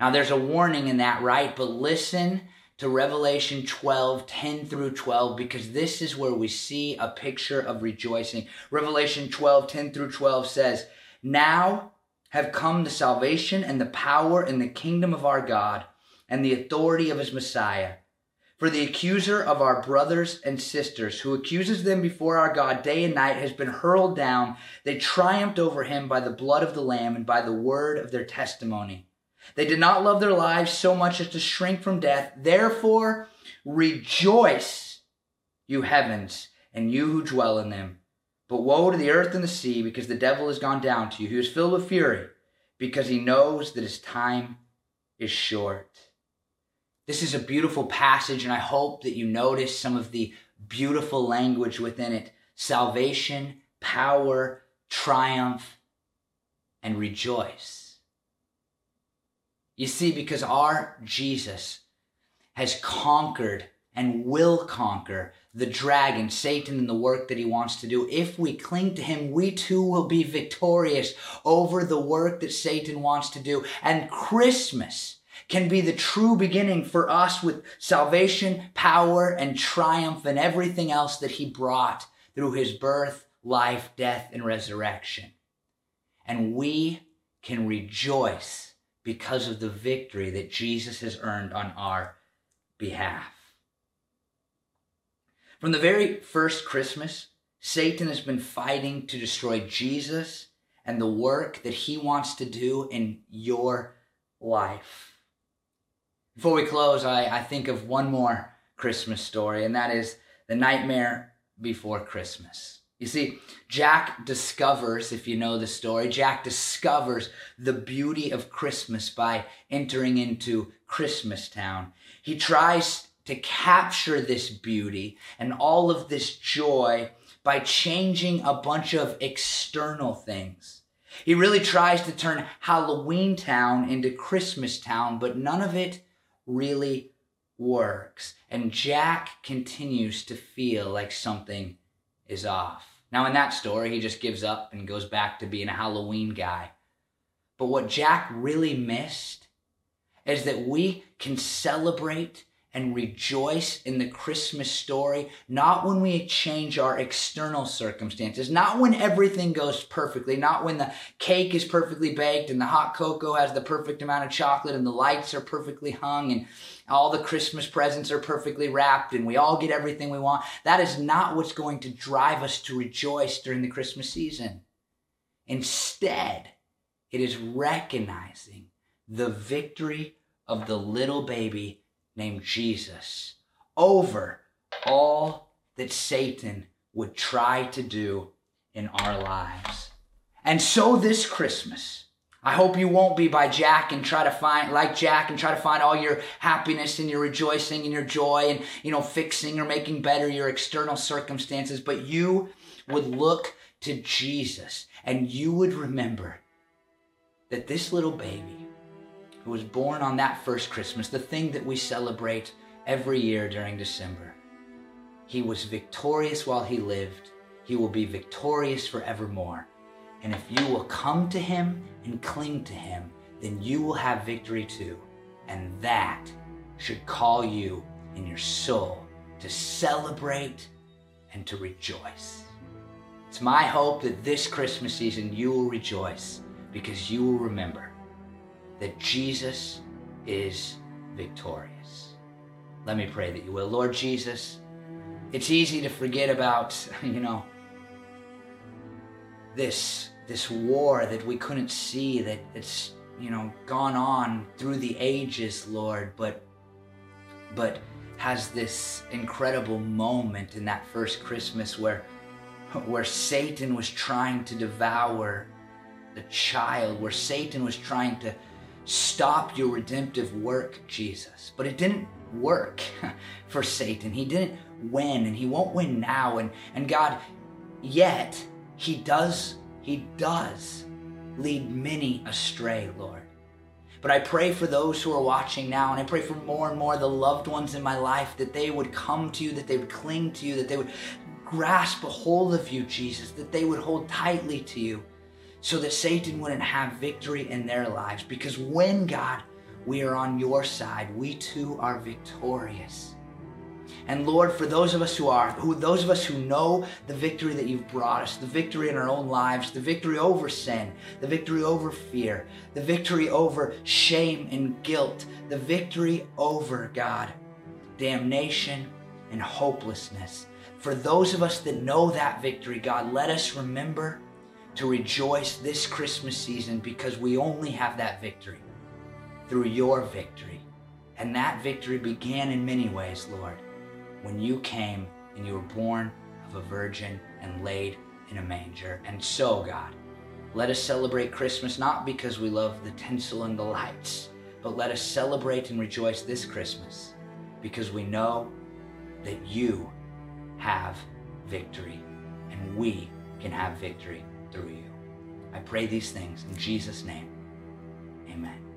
Now, 0.00 0.10
there's 0.10 0.30
a 0.30 0.36
warning 0.36 0.88
in 0.88 0.96
that, 0.96 1.22
right? 1.22 1.54
But 1.54 1.70
listen 1.70 2.42
to 2.78 2.88
Revelation 2.88 3.64
12, 3.64 4.26
10 4.26 4.66
through 4.66 4.92
12, 4.92 5.36
because 5.36 5.72
this 5.72 6.02
is 6.02 6.16
where 6.16 6.32
we 6.32 6.48
see 6.48 6.96
a 6.96 7.08
picture 7.08 7.60
of 7.60 7.82
rejoicing. 7.82 8.46
Revelation 8.70 9.28
12, 9.28 9.68
10 9.68 9.92
through 9.92 10.10
12 10.10 10.46
says, 10.46 10.86
Now 11.22 11.92
have 12.30 12.52
come 12.52 12.82
the 12.82 12.90
salvation 12.90 13.62
and 13.62 13.80
the 13.80 13.86
power 13.86 14.42
and 14.42 14.60
the 14.60 14.68
kingdom 14.68 15.12
of 15.12 15.26
our 15.26 15.46
God 15.46 15.84
and 16.30 16.44
the 16.44 16.54
authority 16.54 17.10
of 17.10 17.18
his 17.18 17.32
Messiah. 17.32 17.94
For 18.56 18.70
the 18.70 18.84
accuser 18.84 19.42
of 19.42 19.60
our 19.60 19.82
brothers 19.82 20.40
and 20.44 20.60
sisters, 20.60 21.20
who 21.20 21.34
accuses 21.34 21.82
them 21.82 22.02
before 22.02 22.38
our 22.38 22.52
God 22.52 22.82
day 22.82 23.04
and 23.04 23.14
night, 23.14 23.36
has 23.36 23.52
been 23.52 23.68
hurled 23.68 24.14
down. 24.14 24.56
They 24.84 24.98
triumphed 24.98 25.58
over 25.58 25.84
him 25.84 26.08
by 26.08 26.20
the 26.20 26.30
blood 26.30 26.62
of 26.62 26.74
the 26.74 26.82
Lamb 26.82 27.16
and 27.16 27.24
by 27.24 27.40
the 27.40 27.52
word 27.52 27.98
of 27.98 28.10
their 28.10 28.24
testimony. 28.24 29.08
They 29.54 29.64
did 29.64 29.80
not 29.80 30.04
love 30.04 30.20
their 30.20 30.32
lives 30.34 30.72
so 30.72 30.94
much 30.94 31.20
as 31.20 31.28
to 31.30 31.40
shrink 31.40 31.80
from 31.80 32.00
death. 32.00 32.34
Therefore, 32.36 33.28
rejoice, 33.64 35.00
you 35.66 35.80
heavens, 35.82 36.48
and 36.74 36.92
you 36.92 37.06
who 37.06 37.24
dwell 37.24 37.58
in 37.58 37.70
them. 37.70 38.00
But 38.46 38.62
woe 38.62 38.90
to 38.90 38.98
the 38.98 39.10
earth 39.10 39.34
and 39.34 39.42
the 39.42 39.48
sea, 39.48 39.80
because 39.80 40.06
the 40.06 40.14
devil 40.14 40.48
has 40.48 40.58
gone 40.58 40.82
down 40.82 41.08
to 41.10 41.22
you. 41.22 41.30
He 41.30 41.38
is 41.38 41.50
filled 41.50 41.72
with 41.72 41.88
fury, 41.88 42.26
because 42.76 43.08
he 43.08 43.20
knows 43.20 43.72
that 43.72 43.82
his 43.82 43.98
time 43.98 44.58
is 45.18 45.30
short. 45.30 46.09
This 47.10 47.24
is 47.24 47.34
a 47.34 47.40
beautiful 47.40 47.86
passage, 47.86 48.44
and 48.44 48.52
I 48.52 48.60
hope 48.60 49.02
that 49.02 49.16
you 49.16 49.26
notice 49.26 49.76
some 49.76 49.96
of 49.96 50.12
the 50.12 50.32
beautiful 50.68 51.26
language 51.26 51.80
within 51.80 52.12
it 52.12 52.30
salvation, 52.54 53.62
power, 53.80 54.62
triumph, 54.88 55.76
and 56.84 56.96
rejoice. 56.96 57.96
You 59.76 59.88
see, 59.88 60.12
because 60.12 60.44
our 60.44 60.98
Jesus 61.02 61.80
has 62.54 62.78
conquered 62.80 63.64
and 63.92 64.24
will 64.24 64.58
conquer 64.58 65.32
the 65.52 65.66
dragon, 65.66 66.30
Satan, 66.30 66.78
and 66.78 66.88
the 66.88 66.94
work 66.94 67.26
that 67.26 67.38
he 67.38 67.44
wants 67.44 67.80
to 67.80 67.88
do. 67.88 68.08
If 68.08 68.38
we 68.38 68.54
cling 68.54 68.94
to 68.94 69.02
him, 69.02 69.32
we 69.32 69.50
too 69.50 69.82
will 69.82 70.06
be 70.06 70.22
victorious 70.22 71.14
over 71.44 71.82
the 71.82 71.98
work 71.98 72.38
that 72.38 72.52
Satan 72.52 73.02
wants 73.02 73.30
to 73.30 73.40
do. 73.40 73.64
And 73.82 74.08
Christmas 74.08 75.16
can 75.48 75.68
be 75.68 75.80
the 75.80 75.92
true 75.92 76.36
beginning 76.36 76.84
for 76.84 77.08
us 77.10 77.42
with 77.42 77.64
salvation, 77.78 78.64
power, 78.74 79.30
and 79.30 79.58
triumph 79.58 80.24
and 80.24 80.38
everything 80.38 80.90
else 80.90 81.18
that 81.18 81.32
he 81.32 81.50
brought 81.50 82.06
through 82.34 82.52
his 82.52 82.72
birth, 82.72 83.26
life, 83.42 83.90
death, 83.96 84.28
and 84.32 84.44
resurrection. 84.44 85.32
And 86.26 86.54
we 86.54 87.00
can 87.42 87.66
rejoice 87.66 88.74
because 89.02 89.48
of 89.48 89.60
the 89.60 89.68
victory 89.68 90.30
that 90.30 90.50
Jesus 90.50 91.00
has 91.00 91.18
earned 91.22 91.52
on 91.52 91.72
our 91.76 92.16
behalf. 92.78 93.32
From 95.58 95.72
the 95.72 95.78
very 95.78 96.20
first 96.20 96.64
Christmas, 96.64 97.28
Satan 97.60 98.08
has 98.08 98.20
been 98.20 98.38
fighting 98.38 99.06
to 99.08 99.18
destroy 99.18 99.60
Jesus 99.60 100.46
and 100.84 101.00
the 101.00 101.06
work 101.06 101.62
that 101.62 101.74
he 101.74 101.98
wants 101.98 102.34
to 102.36 102.46
do 102.46 102.88
in 102.90 103.20
your 103.28 103.96
life. 104.40 105.09
Before 106.40 106.54
we 106.54 106.64
close, 106.64 107.04
I, 107.04 107.26
I 107.26 107.42
think 107.42 107.68
of 107.68 107.86
one 107.86 108.10
more 108.10 108.54
Christmas 108.78 109.20
story, 109.20 109.66
and 109.66 109.76
that 109.76 109.94
is 109.94 110.16
The 110.48 110.54
Nightmare 110.54 111.34
Before 111.60 112.00
Christmas. 112.00 112.78
You 112.98 113.08
see, 113.08 113.40
Jack 113.68 114.24
discovers, 114.24 115.12
if 115.12 115.28
you 115.28 115.36
know 115.36 115.58
the 115.58 115.66
story, 115.66 116.08
Jack 116.08 116.42
discovers 116.42 117.28
the 117.58 117.74
beauty 117.74 118.30
of 118.30 118.48
Christmas 118.48 119.10
by 119.10 119.44
entering 119.70 120.16
into 120.16 120.72
Christmas 120.86 121.46
Town. 121.50 121.92
He 122.22 122.38
tries 122.38 123.08
to 123.26 123.36
capture 123.36 124.22
this 124.22 124.48
beauty 124.48 125.18
and 125.38 125.52
all 125.52 125.90
of 125.90 126.08
this 126.08 126.34
joy 126.36 127.10
by 127.44 127.58
changing 127.58 128.40
a 128.46 128.54
bunch 128.54 128.94
of 128.94 129.18
external 129.20 130.14
things. 130.14 130.80
He 131.26 131.34
really 131.34 131.60
tries 131.60 132.00
to 132.04 132.12
turn 132.12 132.46
Halloween 132.60 133.36
Town 133.36 133.90
into 133.90 134.10
Christmas 134.10 134.80
Town, 134.80 135.18
but 135.18 135.36
none 135.36 135.60
of 135.60 135.74
it 135.74 136.00
really 136.54 137.12
works. 137.58 138.34
And 138.50 138.72
Jack 138.72 139.42
continues 139.42 140.24
to 140.24 140.34
feel 140.34 140.88
like 140.88 141.12
something 141.12 141.76
is 142.28 142.46
off. 142.46 142.86
Now, 143.12 143.26
in 143.26 143.32
that 143.34 143.50
story, 143.50 143.90
he 143.90 144.00
just 144.00 144.20
gives 144.20 144.44
up 144.44 144.72
and 144.72 144.86
goes 144.86 145.04
back 145.04 145.38
to 145.38 145.46
being 145.46 145.68
a 145.68 145.72
Halloween 145.72 146.30
guy. 146.30 146.70
But 147.58 147.66
what 147.66 147.88
Jack 147.88 148.30
really 148.32 148.74
missed 148.74 149.48
is 150.24 150.44
that 150.44 150.66
we 150.66 151.04
can 151.18 151.36
celebrate 151.36 152.44
and 152.72 152.94
rejoice 152.94 153.82
in 153.82 153.98
the 153.98 154.08
Christmas 154.08 154.70
story, 154.70 155.28
not 155.48 155.84
when 155.84 156.00
we 156.00 156.26
change 156.26 156.78
our 156.78 156.98
external 156.98 157.66
circumstances, 157.66 158.48
not 158.48 158.78
when 158.78 158.94
everything 158.94 159.52
goes 159.52 159.82
perfectly, 159.82 160.36
not 160.36 160.64
when 160.64 160.78
the 160.78 160.92
cake 161.18 161.52
is 161.52 161.64
perfectly 161.64 162.14
baked 162.14 162.48
and 162.48 162.60
the 162.60 162.66
hot 162.66 162.94
cocoa 162.94 163.34
has 163.34 163.52
the 163.52 163.60
perfect 163.60 164.02
amount 164.02 164.24
of 164.24 164.30
chocolate 164.30 164.76
and 164.76 164.86
the 164.86 164.90
lights 164.90 165.34
are 165.34 165.40
perfectly 165.40 165.90
hung 165.90 166.30
and 166.30 166.46
all 166.88 167.10
the 167.10 167.18
Christmas 167.18 167.66
presents 167.66 168.10
are 168.12 168.20
perfectly 168.20 168.68
wrapped 168.68 169.14
and 169.14 169.26
we 169.26 169.36
all 169.36 169.60
get 169.60 169.72
everything 169.72 170.08
we 170.08 170.18
want. 170.20 170.44
That 170.64 170.78
is 170.78 170.96
not 170.96 171.34
what's 171.34 171.52
going 171.52 171.80
to 171.80 171.90
drive 171.90 172.42
us 172.44 172.62
to 172.62 172.78
rejoice 172.78 173.40
during 173.40 173.62
the 173.62 173.68
Christmas 173.68 174.08
season. 174.08 174.60
Instead, 175.46 176.50
it 177.10 177.20
is 177.20 177.36
recognizing 177.36 178.66
the 179.08 179.28
victory 179.28 180.14
of 180.46 180.68
the 180.68 180.76
little 180.76 181.22
baby 181.22 181.82
named 182.16 182.42
Jesus 182.42 183.34
over 183.76 184.40
all 184.84 185.54
that 185.76 185.92
Satan 185.92 186.66
would 186.92 187.16
try 187.16 187.64
to 187.68 187.82
do 187.82 188.30
in 188.74 188.88
our 188.88 189.18
lives. 189.18 189.90
And 190.44 190.60
so 190.60 190.96
this 190.96 191.26
Christmas, 191.26 192.04
I 192.42 192.52
hope 192.52 192.78
you 192.78 192.88
won't 192.88 193.16
be 193.16 193.28
by 193.28 193.48
Jack 193.48 193.92
and 193.92 194.04
try 194.04 194.24
to 194.24 194.30
find, 194.30 194.72
like 194.72 194.96
Jack, 194.96 195.30
and 195.30 195.38
try 195.38 195.54
to 195.54 195.60
find 195.60 195.82
all 195.82 195.96
your 195.96 196.20
happiness 196.38 196.98
and 196.98 197.10
your 197.10 197.20
rejoicing 197.20 197.82
and 197.82 197.92
your 197.92 198.04
joy 198.04 198.46
and, 198.48 198.62
you 198.82 198.90
know, 198.90 199.02
fixing 199.02 199.60
or 199.60 199.64
making 199.64 200.02
better 200.02 200.28
your 200.28 200.48
external 200.48 200.96
circumstances, 200.96 201.80
but 201.80 202.06
you 202.06 202.48
would 202.88 203.06
look 203.06 203.54
to 203.80 204.00
Jesus 204.00 204.86
and 205.04 205.30
you 205.30 205.52
would 205.52 205.74
remember 205.74 206.40
that 207.50 207.66
this 207.66 207.92
little 207.92 208.12
baby 208.12 208.66
who 209.44 209.50
was 209.50 209.64
born 209.64 210.02
on 210.02 210.16
that 210.16 210.44
first 210.44 210.70
Christmas, 210.70 211.08
the 211.08 211.18
thing 211.18 211.50
that 211.52 211.64
we 211.64 211.76
celebrate 211.76 212.52
every 212.86 213.20
year 213.20 213.48
during 213.48 213.76
December. 213.76 214.34
He 215.26 215.42
was 215.42 215.64
victorious 215.64 216.46
while 216.46 216.64
he 216.64 216.78
lived. 216.78 217.30
He 217.64 217.76
will 217.76 217.88
be 217.88 218.04
victorious 218.04 218.86
forevermore. 218.86 219.66
And 220.22 220.34
if 220.34 220.42
you 220.50 220.66
will 220.66 220.84
come 220.84 221.28
to 221.30 221.38
him 221.38 221.82
and 222.04 222.20
cling 222.20 222.64
to 222.64 222.72
him, 222.72 223.10
then 223.40 223.60
you 223.62 223.80
will 223.80 223.94
have 223.94 224.26
victory 224.26 224.64
too. 224.64 224.98
And 225.48 225.72
that 225.80 226.30
should 226.78 227.04
call 227.06 227.44
you 227.44 227.82
in 228.16 228.26
your 228.26 228.38
soul 228.38 229.06
to 229.40 229.48
celebrate 229.48 230.68
and 231.32 231.46
to 231.46 231.56
rejoice. 231.56 232.44
It's 233.28 233.40
my 233.40 233.62
hope 233.62 234.02
that 234.02 234.24
this 234.24 234.46
Christmas 234.46 234.92
season 234.92 235.34
you 235.34 235.52
will 235.52 235.70
rejoice 235.70 236.40
because 236.72 237.10
you 237.10 237.24
will 237.24 237.38
remember 237.38 237.90
that 238.80 238.98
Jesus 238.98 239.80
is 240.26 240.76
victorious. 241.16 242.14
Let 242.86 242.96
me 242.96 243.06
pray 243.06 243.30
that 243.30 243.44
you 243.44 243.52
will. 243.52 243.68
Lord 243.68 243.92
Jesus, 243.92 244.58
it's 245.32 245.50
easy 245.50 245.80
to 245.82 245.88
forget 245.88 246.30
about, 246.30 246.76
you 247.02 247.20
know, 247.20 247.44
this 249.54 250.10
this 250.26 250.48
war 250.48 251.06
that 251.06 251.26
we 251.26 251.36
couldn't 251.36 251.70
see 251.70 252.22
that 252.22 252.38
it's, 252.54 252.92
you 253.20 253.30
know, 253.30 253.52
gone 253.66 253.96
on 253.96 254.46
through 254.56 254.76
the 254.76 254.96
ages, 254.98 255.66
Lord, 255.68 256.12
but 256.16 256.42
but 257.54 257.80
has 258.16 258.48
this 258.48 259.02
incredible 259.10 259.80
moment 259.80 260.54
in 260.54 260.64
that 260.66 260.86
first 260.92 261.24
Christmas 261.24 261.78
where 261.78 262.04
where 262.86 263.04
Satan 263.04 263.74
was 263.74 263.90
trying 263.90 264.44
to 264.44 264.54
devour 264.54 265.46
the 266.14 266.22
child, 266.22 267.00
where 267.00 267.10
Satan 267.10 267.64
was 267.64 267.76
trying 267.76 268.18
to 268.20 268.34
stop 268.84 269.56
your 269.56 269.68
redemptive 269.68 270.34
work, 270.36 270.80
Jesus. 270.86 271.52
But 271.56 271.66
it 271.66 271.76
didn't 271.76 272.08
work 272.34 272.80
for 273.48 273.62
Satan. 273.62 274.12
He 274.12 274.24
didn't 274.24 274.58
win 274.90 275.26
and 275.26 275.36
he 275.36 275.46
won't 275.46 275.74
win 275.74 276.00
now. 276.00 276.38
And, 276.38 276.50
and 276.74 276.88
God, 276.88 277.18
yet 277.82 278.42
he 278.76 278.96
does, 278.96 279.56
he 279.82 280.06
does 280.16 280.84
lead 281.36 281.70
many 281.70 282.22
astray, 282.26 282.90
Lord. 282.98 283.22
But 284.02 284.10
I 284.10 284.18
pray 284.18 284.52
for 284.52 284.66
those 284.66 285.02
who 285.02 285.12
are 285.12 285.20
watching 285.20 285.68
now, 285.68 285.92
and 285.92 286.00
I 286.00 286.04
pray 286.04 286.22
for 286.22 286.32
more 286.34 286.70
and 286.70 286.78
more 286.78 286.96
the 286.96 287.08
loved 287.08 287.46
ones 287.46 287.74
in 287.74 287.82
my 287.82 287.98
life 287.98 288.34
that 288.38 288.54
they 288.54 288.70
would 288.70 288.92
come 288.92 289.30
to 289.32 289.44
you, 289.44 289.52
that 289.52 289.66
they 289.66 289.76
would 289.76 289.90
cling 289.90 290.32
to 290.32 290.46
you, 290.46 290.56
that 290.56 290.68
they 290.68 290.78
would 290.78 290.90
grasp 291.44 292.02
a 292.04 292.08
hold 292.08 292.54
of 292.54 292.70
you, 292.70 292.84
Jesus, 292.84 293.32
that 293.32 293.52
they 293.52 293.66
would 293.66 293.80
hold 293.80 294.08
tightly 294.08 294.60
to 294.60 294.80
you 294.80 295.02
so 295.60 295.78
that 295.78 295.92
Satan 295.92 296.40
wouldn't 296.40 296.62
have 296.62 296.94
victory 296.94 297.50
in 297.50 297.66
their 297.66 297.88
lives. 297.88 298.22
Because 298.22 298.58
when, 298.58 299.06
God, 299.06 299.42
we 299.86 300.02
are 300.02 300.14
on 300.14 300.38
your 300.38 300.64
side, 300.64 301.14
we 301.16 301.34
too 301.34 301.78
are 301.80 301.98
victorious. 301.98 303.14
And 304.06 304.26
Lord, 304.26 304.52
for 304.52 304.66
those 304.66 304.94
of 304.94 305.02
us 305.02 305.16
who 305.16 305.28
are, 305.28 305.52
who 305.52 305.74
those 305.74 306.04
of 306.04 306.10
us 306.10 306.24
who 306.24 306.38
know 306.38 306.86
the 307.06 307.14
victory 307.14 307.54
that 307.54 307.66
you've 307.66 307.88
brought 307.88 308.22
us, 308.22 308.36
the 308.36 308.46
victory 308.46 308.88
in 308.88 308.96
our 308.96 309.08
own 309.08 309.28
lives, 309.28 309.70
the 309.70 309.80
victory 309.80 310.18
over 310.18 310.48
sin, 310.48 310.92
the 311.20 311.26
victory 311.26 311.62
over 311.62 311.90
fear, 311.90 312.46
the 312.74 312.80
victory 312.80 313.28
over 313.28 313.74
shame 313.84 314.48
and 314.50 314.80
guilt, 314.82 315.26
the 315.48 315.58
victory 315.58 316.26
over 316.38 316.90
God, 316.94 317.32
damnation 317.98 318.90
and 319.30 319.42
hopelessness. 319.42 320.46
For 320.78 320.94
those 320.94 321.34
of 321.34 321.42
us 321.42 321.60
that 321.60 321.82
know 321.82 322.10
that 322.10 322.40
victory, 322.40 322.78
God, 322.78 323.12
let 323.12 323.28
us 323.28 323.54
remember 323.54 324.20
to 324.76 324.86
rejoice 324.86 325.56
this 325.56 325.86
Christmas 325.86 326.36
season 326.36 326.78
because 326.78 327.18
we 327.18 327.36
only 327.36 327.70
have 327.70 327.96
that 327.96 328.20
victory 328.20 328.60
through 329.48 329.64
your 329.64 330.02
victory. 330.02 330.60
And 331.18 331.34
that 331.34 331.62
victory 331.62 331.98
began 331.98 332.50
in 332.50 332.64
many 332.64 332.88
ways, 332.88 333.26
Lord, 333.30 333.58
when 334.22 334.40
you 334.40 334.60
came 334.60 335.06
and 335.36 335.46
you 335.46 335.54
were 335.54 335.74
born 335.74 336.10
of 336.48 336.56
a 336.56 336.62
virgin 336.62 337.20
and 337.40 337.64
laid 337.64 337.98
in 338.30 338.38
a 338.38 338.42
manger. 338.42 339.00
And 339.04 339.22
so, 339.22 339.62
God, 339.64 339.94
let 340.54 340.70
us 340.70 340.82
celebrate 340.82 341.32
Christmas 341.32 341.78
not 341.78 342.06
because 342.06 342.40
we 342.40 342.48
love 342.48 342.82
the 342.84 342.90
tinsel 342.92 343.44
and 343.44 343.58
the 343.58 343.62
lights, 343.62 344.30
but 344.62 344.76
let 344.76 344.90
us 344.90 345.02
celebrate 345.02 345.70
and 345.70 345.80
rejoice 345.80 346.22
this 346.22 346.44
Christmas 346.44 347.14
because 347.60 347.92
we 347.92 348.04
know 348.04 348.50
that 349.24 349.46
you 349.46 349.90
have 350.58 350.96
victory 351.46 352.02
and 352.50 352.76
we 352.76 353.10
can 353.40 353.50
have 353.50 353.76
victory 353.78 354.24
through 354.52 354.68
you. 354.68 354.84
I 355.52 355.58
pray 355.58 355.86
these 355.86 356.10
things 356.10 356.44
in 356.48 356.56
Jesus' 356.56 357.04
name. 357.04 357.28
Amen. 358.30 358.69